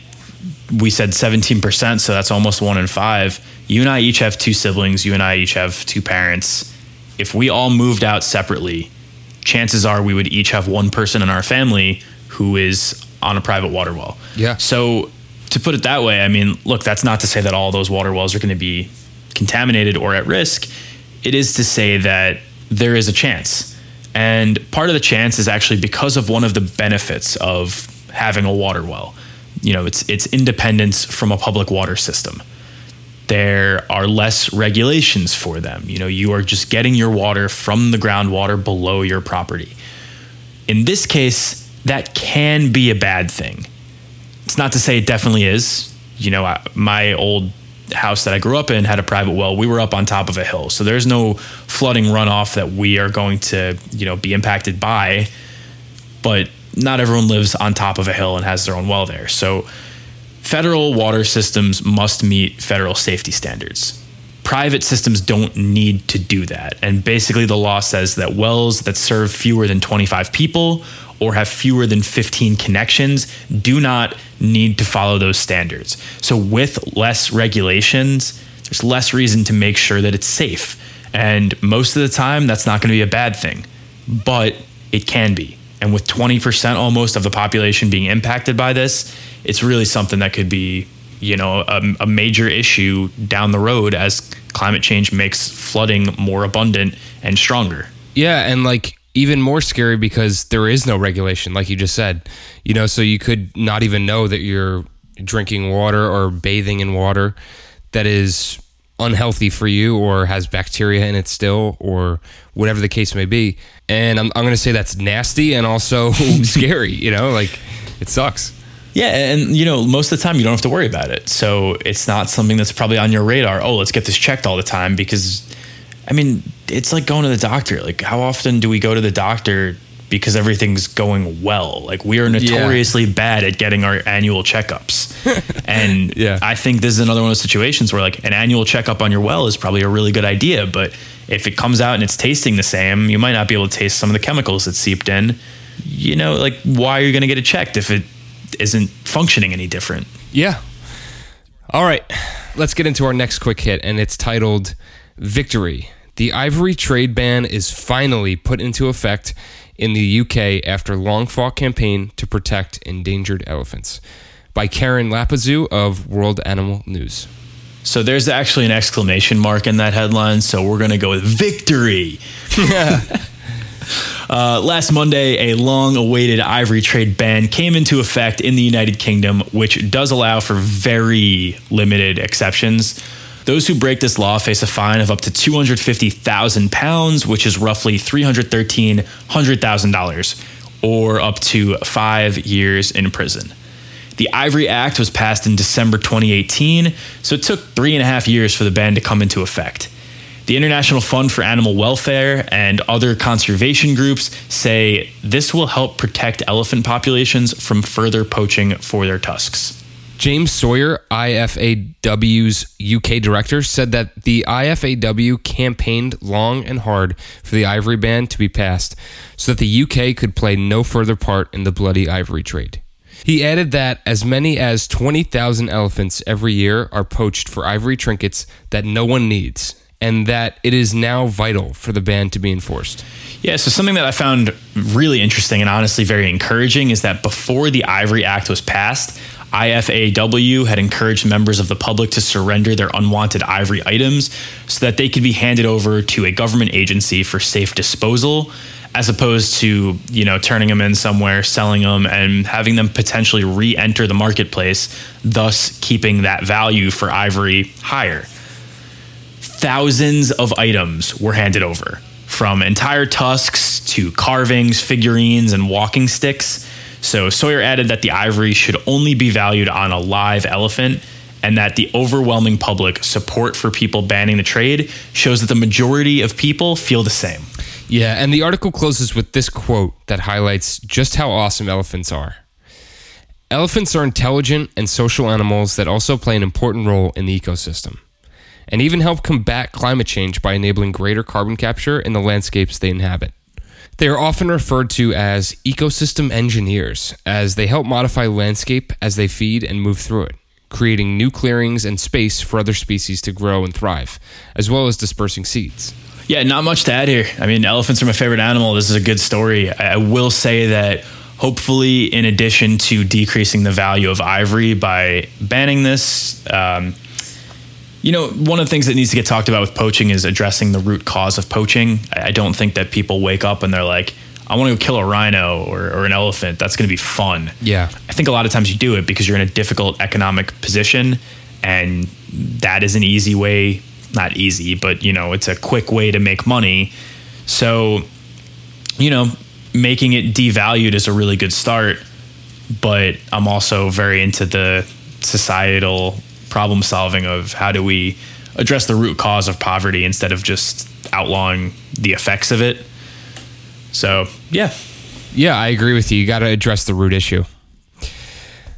we 0.81 0.91
said 0.91 1.11
17%, 1.11 2.01
so 2.01 2.13
that's 2.13 2.31
almost 2.31 2.63
one 2.63 2.79
in 2.79 2.87
five. 2.87 3.45
You 3.67 3.81
and 3.81 3.91
I 3.91 4.01
each 4.01 4.19
have 4.19 4.37
two 4.37 4.53
siblings, 4.53 5.05
you 5.05 5.15
and 5.15 5.23
I 5.23 5.37
each 5.37 5.55
have 5.55 5.85
two 5.87 6.03
parents. 6.03 6.73
If 7.19 7.35
we 7.35 7.49
all 7.49 7.71
moved 7.71 8.05
out 8.05 8.25
separately, 8.25 8.91
chances 9.43 9.87
are 9.87 10.03
we 10.03 10.15
would 10.15 10.29
each 10.29 10.51
have 10.51 10.69
one 10.69 10.91
person 10.91 11.23
in 11.23 11.29
our 11.29 11.43
family 11.43 12.03
who 12.29 12.57
is 12.57 13.05
on 13.23 13.37
a 13.37 13.41
private 13.41 13.69
water 13.69 13.93
well. 13.93 14.19
Yeah. 14.37 14.57
So 14.57 15.11
to 15.51 15.61
put 15.61 15.75
it 15.75 15.85
that 15.85 16.03
way, 16.03 16.21
I 16.21 16.29
mean, 16.29 16.59
look, 16.65 16.83
that's 16.83 17.05
not 17.05 17.21
to 17.21 17.27
say 17.27 17.41
that 17.41 17.55
all 17.55 17.71
those 17.71 17.89
water 17.89 18.13
wells 18.13 18.35
are 18.35 18.39
going 18.39 18.49
to 18.49 18.55
be 18.55 18.91
contaminated 19.35 19.97
or 19.97 20.15
at 20.15 20.27
risk. 20.27 20.69
It 21.23 21.35
is 21.35 21.55
to 21.55 21.65
say 21.65 21.99
that 21.99 22.39
there 22.71 22.97
is 22.97 23.09
a 23.09 23.13
chance 23.13 23.74
and 24.15 24.71
part 24.71 24.89
of 24.89 24.95
the 24.95 25.01
chance 25.01 25.39
is 25.39 25.49
actually 25.49 25.81
because 25.81 26.17
of 26.17 26.29
one 26.29 26.45
of 26.45 26.55
the 26.55 26.61
benefits 26.61 27.37
of 27.37 27.87
having 28.11 28.45
a 28.45 28.53
water 28.53 28.83
well. 28.83 29.15
You 29.61 29.73
know, 29.73 29.87
it's 29.87 30.09
it's 30.09 30.27
independence 30.27 31.05
from 31.05 31.33
a 31.33 31.37
public 31.37 31.71
water 31.71 31.97
system. 31.97 32.43
There 33.27 33.91
are 33.91 34.07
less 34.07 34.53
regulations 34.53 35.35
for 35.35 35.59
them. 35.59 35.85
You 35.87 35.99
know, 35.99 36.07
you 36.07 36.33
are 36.33 36.43
just 36.43 36.71
getting 36.71 36.95
your 36.95 37.11
water 37.11 37.49
from 37.49 37.91
the 37.91 37.97
groundwater 37.97 38.63
below 38.63 39.03
your 39.03 39.21
property. 39.21 39.75
In 40.69 40.85
this 40.85 41.07
case, 41.07 41.69
that 41.85 42.15
can 42.15 42.71
be 42.73 42.91
a 42.91 42.95
bad 42.95 43.31
thing. 43.31 43.67
It's 44.45 44.59
not 44.59 44.73
to 44.73 44.79
say 44.79 44.99
it 44.99 45.07
definitely 45.07 45.45
is. 45.45 45.95
You 46.19 46.31
know, 46.31 46.57
my 46.75 47.15
old 47.15 47.51
house 47.93 48.25
that 48.25 48.35
I 48.35 48.39
grew 48.39 48.57
up 48.57 48.71
in 48.71 48.85
had 48.85 48.99
a 48.99 49.03
private 49.03 49.33
well. 49.33 49.57
We 49.57 49.67
were 49.67 49.81
up 49.81 49.95
on 49.95 50.07
top 50.07 50.29
of 50.29 50.39
a 50.39 50.45
hill, 50.45 50.71
so 50.71 50.85
there's 50.85 51.07
no 51.07 51.35
flooding 51.35 52.05
runoff 52.05 52.55
that 52.55 52.73
we 52.73 52.99
are 52.99 53.11
going 53.11 53.41
to, 53.41 53.77
you 53.91 54.07
know, 54.07 54.17
be 54.17 54.33
impacted 54.33 54.81
by. 54.81 55.29
But 56.23 56.49
not 56.77 57.01
everyone 57.01 57.29
lives 57.29 57.55
on 57.55 57.75
top 57.75 57.99
of 57.99 58.09
a 58.09 58.13
hill 58.13 58.37
and 58.37 58.45
has 58.45 58.65
their 58.67 58.75
own 58.75 58.89
well 58.89 59.07
there. 59.07 59.29
So 59.29 59.63
federal 60.41 60.95
water 60.95 61.25
systems 61.25 61.85
must 61.85 62.25
meet 62.25 62.63
federal 62.63 62.95
safety 62.95 63.31
standards. 63.31 64.01
Private 64.43 64.83
systems 64.83 65.21
don't 65.21 65.57
need 65.57 66.07
to 66.09 66.19
do 66.19 66.45
that. 66.47 66.77
And 66.83 67.03
basically, 67.03 67.47
the 67.47 67.57
law 67.57 67.81
says 67.81 68.17
that 68.17 68.35
wells 68.35 68.81
that 68.81 68.97
serve 68.97 69.33
fewer 69.33 69.67
than 69.67 69.81
25 69.81 70.33
people 70.33 70.85
or 71.25 71.35
have 71.35 71.49
fewer 71.49 71.87
than 71.87 72.03
15 72.03 72.57
connections 72.57 73.27
do 73.49 73.81
not 73.81 74.17
need 74.41 74.77
to 74.79 74.85
follow 74.85 75.19
those 75.19 75.39
standards. 75.39 75.97
So, 76.21 76.37
with 76.37 76.97
less 76.97 77.33
regulations, 77.33 78.41
there's 78.65 78.85
less 78.85 79.15
reason 79.15 79.45
to 79.45 79.53
make 79.53 79.77
sure 79.77 80.01
that 80.03 80.15
it's 80.15 80.27
safe. 80.27 80.81
And 81.15 81.61
most 81.63 81.97
of 81.97 82.03
the 82.03 82.09
time, 82.09 82.47
that's 82.47 82.67
not 82.67 82.81
going 82.81 82.89
to 82.89 82.95
be 82.95 83.03
a 83.03 83.07
bad 83.07 83.37
thing, 83.37 83.65
but 84.09 84.55
it 84.93 85.07
can 85.07 85.35
be. 85.35 85.57
And 85.81 85.93
with 85.93 86.07
20% 86.07 86.75
almost 86.77 87.17
of 87.17 87.23
the 87.23 87.31
population 87.31 87.91
being 87.91 88.05
impacted 88.05 88.57
by 88.57 88.73
this, 88.73 89.15
it's 89.45 89.63
really 89.63 89.85
something 89.85 90.19
that 90.21 90.33
could 90.33 90.49
be, 90.49 90.87
you 91.21 91.37
know, 91.37 91.65
a, 91.67 91.83
a 92.01 92.07
major 92.07 92.49
issue 92.49 93.09
down 93.29 93.53
the 93.53 93.59
road 93.59 93.95
as 93.95 94.31
climate 94.53 94.83
change 94.83 95.13
makes 95.13 95.49
flooding 95.49 96.15
more 96.19 96.45
abundant 96.45 96.97
and 97.23 97.39
stronger. 97.39 97.89
Yeah, 98.15 98.47
and 98.47 98.65
like 98.65 98.99
even 99.15 99.41
more 99.41 99.61
scary 99.61 99.97
because 99.97 100.45
there 100.47 100.69
is 100.69 100.87
no 100.87 100.97
regulation, 100.97 101.55
like 101.55 101.69
you 101.69 101.77
just 101.77 101.95
said. 101.95 102.29
You 102.65 102.75
know, 102.75 102.87
so 102.87 103.01
you 103.01 103.19
could 103.19 103.57
not 103.57 103.83
even 103.83 104.07
know 104.07 104.29
that 104.29 104.41
you're 104.41 104.85
drinking 105.23 105.71
water 105.71 106.11
or 106.11 106.31
bathing 106.31 106.81
in 106.81 106.95
water 106.95 107.35
that 107.93 108.07
is 108.07 108.61
unhealthy 108.99 109.51
for 109.51 109.67
you 109.67 109.97
or 109.97 110.27
has 110.27 110.47
bacteria 110.47 111.07
in 111.07 111.15
it 111.15 111.27
still 111.27 111.77
or 111.81 112.21
whatever 112.55 112.81
the 112.81 112.89
case 112.89 113.15
may 113.15 113.25
be. 113.25 113.57
And 113.89 114.19
I'm, 114.19 114.31
I'm 114.35 114.45
going 114.45 114.55
to 114.55 114.61
say 114.61 114.73
that's 114.73 114.97
nasty 114.97 115.55
and 115.55 115.67
also 115.67 116.13
scary, 116.43 116.93
you 116.93 117.11
know, 117.11 117.31
like 117.31 117.59
it 118.01 118.09
sucks. 118.09 118.53
Yeah, 118.95 119.33
and 119.33 119.57
you 119.57 119.65
know, 119.65 119.85
most 119.85 120.13
of 120.13 120.19
the 120.19 120.23
time 120.23 120.37
you 120.37 120.45
don't 120.45 120.53
have 120.53 120.61
to 120.63 120.69
worry 120.69 120.87
about 120.87 121.11
it. 121.11 121.29
So 121.29 121.77
it's 121.85 122.07
not 122.07 122.31
something 122.31 122.57
that's 122.57 122.71
probably 122.71 122.97
on 122.97 123.11
your 123.11 123.25
radar. 123.25 123.61
Oh, 123.61 123.75
let's 123.75 123.91
get 123.91 124.05
this 124.05 124.17
checked 124.17 124.47
all 124.47 124.57
the 124.57 124.63
time 124.63 124.95
because 124.95 125.53
I 126.09 126.13
mean, 126.13 126.45
it's 126.69 126.93
like 126.93 127.07
going 127.07 127.23
to 127.25 127.29
the 127.29 127.37
doctor. 127.37 127.83
Like 127.83 128.01
how 128.01 128.21
often 128.21 128.61
do 128.61 128.69
we 128.69 128.79
go 128.79 128.95
to 128.95 129.01
the 129.01 129.11
doctor 129.11 129.77
because 130.11 130.37
everything's 130.37 130.87
going 130.87 131.43
well? 131.43 131.83
Like 131.85 132.05
we 132.05 132.19
are 132.21 132.29
notoriously 132.29 133.05
yeah. 133.05 133.13
bad 133.13 133.45
at 133.45 133.59
getting 133.59 133.85
our 133.85 134.01
annual 134.07 134.43
checkups. 134.43 135.13
and 135.69 136.17
yeah. 136.17 136.39
I 136.43 136.55
think 136.55 136.81
this 136.81 136.95
is 136.95 137.01
another 137.01 137.21
one 137.21 137.29
of 137.29 137.31
those 137.31 137.41
situations 137.41 137.93
where 137.93 138.03
like 138.03 138.25
an 138.25 138.33
annual 138.33 138.65
checkup 138.65 139.03
on 139.03 139.11
your 139.11 139.21
well 139.21 139.47
is 139.47 139.57
probably 139.57 139.83
a 139.83 139.89
really 139.89 140.13
good 140.13 140.25
idea, 140.25 140.67
but 140.67 140.97
if 141.27 141.47
it 141.47 141.57
comes 141.57 141.81
out 141.81 141.95
and 141.95 142.03
it's 142.03 142.17
tasting 142.17 142.57
the 142.57 142.63
same, 142.63 143.09
you 143.09 143.19
might 143.19 143.33
not 143.33 143.49
be 143.49 143.55
able 143.55 143.69
to 143.69 143.79
taste 143.79 143.99
some 143.99 144.11
of 144.11 144.15
the 144.15 144.19
chemicals 144.19 144.67
that 144.67 144.75
seeped 144.75 145.09
in. 145.09 145.39
You 145.83 146.17
know, 146.17 146.35
like 146.35 146.55
why 146.65 147.01
are 147.01 147.03
you 147.03 147.13
going 147.13 147.23
to 147.23 147.27
get 147.27 147.39
it 147.39 147.45
checked 147.45 147.77
if 147.77 147.91
it 147.91 148.05
isn't 148.61 148.89
functioning 148.89 149.53
any 149.53 149.67
different. 149.67 150.07
Yeah. 150.33 150.61
All 151.71 151.85
right. 151.85 152.05
Let's 152.57 152.75
get 152.75 152.87
into 152.87 153.05
our 153.05 153.13
next 153.13 153.41
quick 153.41 153.61
hit, 153.61 153.81
and 153.83 153.99
it's 153.99 154.17
titled 154.17 154.75
Victory. 155.19 155.91
The 156.17 156.33
ivory 156.33 156.75
trade 156.75 157.15
ban 157.15 157.45
is 157.45 157.71
finally 157.71 158.37
put 158.37 158.61
into 158.61 158.89
effect 158.89 159.35
in 159.77 159.93
the 159.93 160.21
UK 160.21 160.67
after 160.67 160.97
long 160.97 161.27
fought 161.27 161.57
campaign 161.57 162.13
to 162.17 162.27
protect 162.27 162.79
endangered 162.79 163.43
elephants. 163.47 164.01
By 164.53 164.69
Karen 164.69 165.11
Lapazou 165.11 165.67
of 165.73 166.07
World 166.07 166.41
Animal 166.47 166.83
News. 166.87 167.27
So 167.83 168.03
there's 168.03 168.29
actually 168.29 168.65
an 168.67 168.71
exclamation 168.71 169.39
mark 169.39 169.67
in 169.67 169.79
that 169.79 169.93
headline, 169.93 170.41
so 170.41 170.67
we're 170.67 170.79
going 170.79 170.91
to 170.91 170.99
go 170.99 171.11
with 171.11 171.23
victory. 171.23 172.19
Uh, 174.31 174.59
last 174.59 174.91
Monday, 174.91 175.51
a 175.51 175.55
long 175.55 175.97
awaited 175.97 176.41
ivory 176.41 176.81
trade 176.81 177.17
ban 177.19 177.47
came 177.47 177.77
into 177.77 178.01
effect 178.01 178.41
in 178.41 178.55
the 178.55 178.63
United 178.63 178.99
Kingdom, 178.99 179.41
which 179.53 179.91
does 179.91 180.11
allow 180.11 180.41
for 180.41 180.55
very 180.55 181.59
limited 181.71 182.19
exceptions. 182.19 183.03
Those 183.45 183.67
who 183.67 183.75
break 183.75 184.01
this 184.01 184.19
law 184.19 184.39
face 184.39 184.63
a 184.63 184.67
fine 184.67 185.03
of 185.03 185.11
up 185.11 185.21
to 185.23 185.31
£250,000, 185.31 187.27
which 187.27 187.47
is 187.47 187.59
roughly 187.59 187.99
$313,000, 187.99 190.45
or 190.83 191.21
up 191.21 191.41
to 191.41 191.77
five 191.79 192.47
years 192.47 192.91
in 192.91 193.11
prison. 193.11 193.53
The 194.17 194.33
Ivory 194.33 194.69
Act 194.69 194.99
was 194.99 195.11
passed 195.11 195.47
in 195.47 195.57
December 195.57 195.99
2018, 195.99 196.95
so 197.23 197.35
it 197.35 197.43
took 197.43 197.61
three 197.61 197.95
and 197.95 198.03
a 198.03 198.07
half 198.07 198.27
years 198.29 198.55
for 198.55 198.65
the 198.65 198.71
ban 198.71 198.95
to 198.95 199.03
come 199.03 199.21
into 199.21 199.43
effect. 199.43 199.91
The 200.47 200.57
International 200.57 201.03
Fund 201.03 201.33
for 201.33 201.43
Animal 201.43 201.75
Welfare 201.75 202.49
and 202.53 202.81
other 202.83 203.15
conservation 203.15 203.95
groups 203.95 204.31
say 204.53 205.11
this 205.23 205.53
will 205.53 205.67
help 205.67 205.99
protect 205.99 206.43
elephant 206.47 206.87
populations 206.87 207.63
from 207.63 207.83
further 207.83 208.25
poaching 208.25 208.77
for 208.77 209.05
their 209.07 209.19
tusks. 209.19 209.84
James 210.19 210.53
Sawyer, 210.53 211.01
IFAW's 211.11 212.77
UK 212.81 213.21
director, 213.21 213.63
said 213.63 213.93
that 213.93 214.23
the 214.23 214.45
IFAW 214.47 215.43
campaigned 215.43 216.21
long 216.23 216.65
and 216.65 216.81
hard 216.81 217.19
for 217.43 217.55
the 217.55 217.65
ivory 217.65 217.97
ban 217.97 218.27
to 218.29 218.39
be 218.39 218.49
passed 218.49 218.97
so 219.37 219.53
that 219.53 219.59
the 219.59 219.83
UK 219.83 220.17
could 220.17 220.37
play 220.37 220.57
no 220.57 220.83
further 220.83 221.17
part 221.17 221.53
in 221.53 221.65
the 221.65 221.73
bloody 221.73 222.09
ivory 222.09 222.43
trade. 222.43 222.81
He 223.25 223.45
added 223.45 223.71
that 223.71 224.01
as 224.05 224.25
many 224.25 224.59
as 224.59 224.87
20,000 224.89 225.69
elephants 225.69 226.23
every 226.27 226.53
year 226.53 226.89
are 226.93 227.05
poached 227.05 227.49
for 227.49 227.67
ivory 227.67 227.97
trinkets 227.97 228.47
that 228.71 228.85
no 228.85 229.05
one 229.05 229.29
needs 229.29 229.81
and 230.01 230.27
that 230.27 230.59
it 230.63 230.75
is 230.75 230.93
now 230.93 231.27
vital 231.27 231.73
for 231.73 231.93
the 231.93 232.01
ban 232.01 232.29
to 232.29 232.39
be 232.39 232.53
enforced. 232.53 233.05
Yeah, 233.41 233.57
so 233.57 233.71
something 233.71 233.95
that 233.95 234.05
I 234.05 234.11
found 234.11 234.55
really 234.75 235.23
interesting 235.23 235.63
and 235.63 235.71
honestly 235.71 236.05
very 236.05 236.29
encouraging 236.29 236.91
is 236.91 237.03
that 237.03 237.23
before 237.23 237.71
the 237.71 237.85
Ivory 237.85 238.25
Act 238.25 238.51
was 238.51 238.61
passed, 238.61 239.19
IFAW 239.55 240.67
had 240.67 240.79
encouraged 240.79 241.27
members 241.27 241.61
of 241.61 241.69
the 241.69 241.77
public 241.77 242.11
to 242.13 242.21
surrender 242.21 242.75
their 242.75 242.91
unwanted 242.93 243.43
ivory 243.43 243.83
items 243.87 244.35
so 244.67 244.85
that 244.85 244.97
they 244.97 245.09
could 245.09 245.23
be 245.23 245.33
handed 245.33 245.65
over 245.65 246.03
to 246.03 246.27
a 246.27 246.33
government 246.33 246.73
agency 246.75 247.23
for 247.23 247.41
safe 247.41 247.75
disposal 247.75 248.51
as 248.97 249.09
opposed 249.09 249.55
to, 249.55 249.99
you 250.11 250.25
know, 250.25 250.39
turning 250.39 250.69
them 250.69 250.81
in 250.81 250.95
somewhere, 250.95 251.43
selling 251.43 251.83
them 251.83 252.07
and 252.07 252.47
having 252.47 252.77
them 252.77 252.89
potentially 252.89 253.43
re-enter 253.43 254.07
the 254.07 254.15
marketplace, 254.15 254.89
thus 255.25 255.77
keeping 255.81 256.23
that 256.23 256.45
value 256.45 256.91
for 256.91 257.11
ivory 257.11 257.73
higher 257.81 258.25
thousands 259.65 260.31
of 260.31 260.53
items 260.59 261.19
were 261.19 261.33
handed 261.33 261.63
over, 261.63 261.99
from 262.27 262.61
entire 262.61 263.07
tusks 263.07 263.81
to 263.81 264.13
carvings, 264.13 264.79
figurines, 264.79 265.55
and 265.55 265.71
walking 265.71 266.07
sticks. 266.07 266.69
So 267.05 267.29
Sawyer 267.29 267.61
added 267.61 267.89
that 267.89 268.01
the 268.01 268.13
ivory 268.13 268.55
should 268.55 268.77
only 268.87 269.15
be 269.15 269.29
valued 269.29 269.69
on 269.69 269.93
a 269.93 269.99
live 269.99 270.47
elephant 270.47 271.05
and 271.43 271.59
that 271.59 271.77
the 271.77 271.91
overwhelming 271.95 272.57
public 272.57 273.05
support 273.05 273.55
for 273.55 273.71
people 273.71 274.01
banning 274.01 274.39
the 274.39 274.43
trade 274.43 274.91
shows 275.13 275.43
that 275.43 275.49
the 275.49 275.55
majority 275.55 276.23
of 276.23 276.35
people 276.39 276.77
feel 276.77 277.03
the 277.03 277.11
same. 277.11 277.43
Yeah, 277.89 278.15
and 278.15 278.33
the 278.33 278.41
article 278.41 278.73
closes 278.73 279.15
with 279.15 279.33
this 279.33 279.51
quote 279.51 279.93
that 280.07 280.21
highlights 280.21 280.79
just 280.79 281.17
how 281.17 281.31
awesome 281.31 281.69
elephants 281.69 282.11
are. 282.11 282.37
Elephants 283.51 283.95
are 283.95 284.03
intelligent 284.03 284.71
and 284.75 284.89
social 284.89 285.31
animals 285.31 285.77
that 285.77 285.87
also 285.87 286.17
play 286.17 286.35
an 286.37 286.43
important 286.43 286.87
role 286.87 287.13
in 287.15 287.27
the 287.27 287.39
ecosystem 287.39 287.99
and 288.67 288.81
even 288.81 289.01
help 289.01 289.23
combat 289.23 289.73
climate 289.73 290.07
change 290.07 290.41
by 290.41 290.55
enabling 290.55 290.93
greater 290.93 291.23
carbon 291.23 291.59
capture 291.59 292.01
in 292.01 292.15
the 292.15 292.21
landscapes 292.21 292.79
they 292.79 292.89
inhabit. 292.89 293.35
They 293.99 294.09
are 294.09 294.19
often 294.19 294.49
referred 294.49 294.91
to 294.91 295.15
as 295.15 295.53
ecosystem 295.65 296.31
engineers, 296.33 297.15
as 297.25 297.55
they 297.55 297.67
help 297.67 297.87
modify 297.87 298.27
landscape 298.27 298.93
as 299.01 299.17
they 299.17 299.29
feed 299.29 299.63
and 299.63 299.81
move 299.81 299.99
through 299.99 300.25
it, 300.25 300.37
creating 300.69 301.17
new 301.17 301.31
clearings 301.31 301.85
and 301.85 302.01
space 302.01 302.41
for 302.41 302.59
other 302.59 302.75
species 302.75 303.21
to 303.23 303.33
grow 303.33 303.65
and 303.65 303.75
thrive, 303.75 304.19
as 304.57 304.69
well 304.71 304.87
as 304.89 304.97
dispersing 304.97 305.45
seeds. 305.45 305.95
Yeah, 306.27 306.43
not 306.43 306.65
much 306.65 306.85
to 306.85 306.93
add 306.93 307.09
here. 307.09 307.27
I 307.39 307.47
mean, 307.47 307.65
elephants 307.65 308.03
are 308.03 308.07
my 308.07 308.13
favorite 308.13 308.41
animal. 308.41 308.75
This 308.75 308.91
is 308.91 308.97
a 308.97 309.01
good 309.01 309.21
story. 309.21 309.71
I 309.71 309.97
will 309.97 310.31
say 310.31 310.69
that 310.69 311.05
hopefully, 311.37 312.07
in 312.07 312.25
addition 312.25 312.79
to 312.79 313.05
decreasing 313.05 313.63
the 313.63 313.71
value 313.71 314.11
of 314.11 314.21
ivory 314.21 314.75
by 314.75 315.29
banning 315.41 315.83
this, 315.83 316.45
um, 316.51 316.95
you 318.05 318.13
know, 318.13 318.29
one 318.29 318.61
of 318.61 318.67
the 318.67 318.71
things 318.71 318.85
that 318.85 318.97
needs 318.97 319.09
to 319.09 319.17
get 319.17 319.25
talked 319.25 319.49
about 319.49 319.63
with 319.63 319.75
poaching 319.75 320.11
is 320.11 320.27
addressing 320.27 320.73
the 320.73 320.79
root 320.79 321.07
cause 321.07 321.39
of 321.39 321.49
poaching. 321.49 322.01
I 322.13 322.33
don't 322.33 322.55
think 322.55 322.75
that 322.75 322.91
people 322.91 323.23
wake 323.23 323.45
up 323.45 323.63
and 323.63 323.73
they're 323.73 323.83
like, 323.83 324.13
I 324.47 324.57
want 324.57 324.69
to 324.69 324.77
go 324.77 324.79
kill 324.79 324.97
a 324.99 325.05
rhino 325.07 325.65
or, 325.65 325.87
or 325.87 326.05
an 326.05 326.13
elephant. 326.13 326.59
That's 326.59 326.77
going 326.77 326.87
to 326.87 326.93
be 326.93 326.99
fun. 326.99 327.51
Yeah. 327.63 327.89
I 328.11 328.13
think 328.13 328.29
a 328.29 328.31
lot 328.31 328.45
of 328.45 328.53
times 328.53 328.71
you 328.71 328.77
do 328.77 328.97
it 328.97 329.07
because 329.07 329.27
you're 329.27 329.39
in 329.39 329.49
a 329.49 329.51
difficult 329.51 330.03
economic 330.03 330.53
position 330.61 331.19
and 331.63 332.05
that 332.61 332.83
is 332.83 332.95
an 332.95 333.03
easy 333.03 333.35
way, 333.35 333.81
not 334.13 334.37
easy, 334.37 334.75
but 334.75 335.03
you 335.03 335.15
know, 335.15 335.33
it's 335.33 335.49
a 335.49 335.57
quick 335.57 335.91
way 335.91 336.11
to 336.11 336.19
make 336.19 336.47
money. 336.47 336.93
So, 337.47 338.03
you 338.99 339.09
know, 339.09 339.29
making 339.73 340.13
it 340.13 340.35
devalued 340.35 340.93
is 340.93 341.09
a 341.09 341.13
really 341.13 341.37
good 341.37 341.55
start, 341.55 341.97
but 342.83 343.17
I'm 343.33 343.49
also 343.49 343.89
very 343.89 344.23
into 344.23 344.45
the 344.45 344.87
societal 345.23 346.19
problem 346.55 346.85
solving 346.85 347.27
of 347.27 347.53
how 347.53 347.73
do 347.73 347.83
we 347.83 348.17
address 348.55 348.87
the 348.87 348.95
root 348.95 349.19
cause 349.19 349.49
of 349.49 349.59
poverty 349.59 350.05
instead 350.05 350.31
of 350.31 350.41
just 350.45 350.89
outlawing 351.13 351.73
the 351.95 352.13
effects 352.13 352.53
of 352.53 352.63
it. 352.63 352.87
So, 353.91 354.27
yeah. 354.53 354.73
Yeah, 355.35 355.57
I 355.59 355.67
agree 355.67 355.95
with 355.95 356.13
you. 356.13 356.19
You 356.19 356.29
got 356.29 356.39
to 356.39 356.47
address 356.47 356.85
the 356.85 356.95
root 356.95 357.13
issue. 357.13 357.43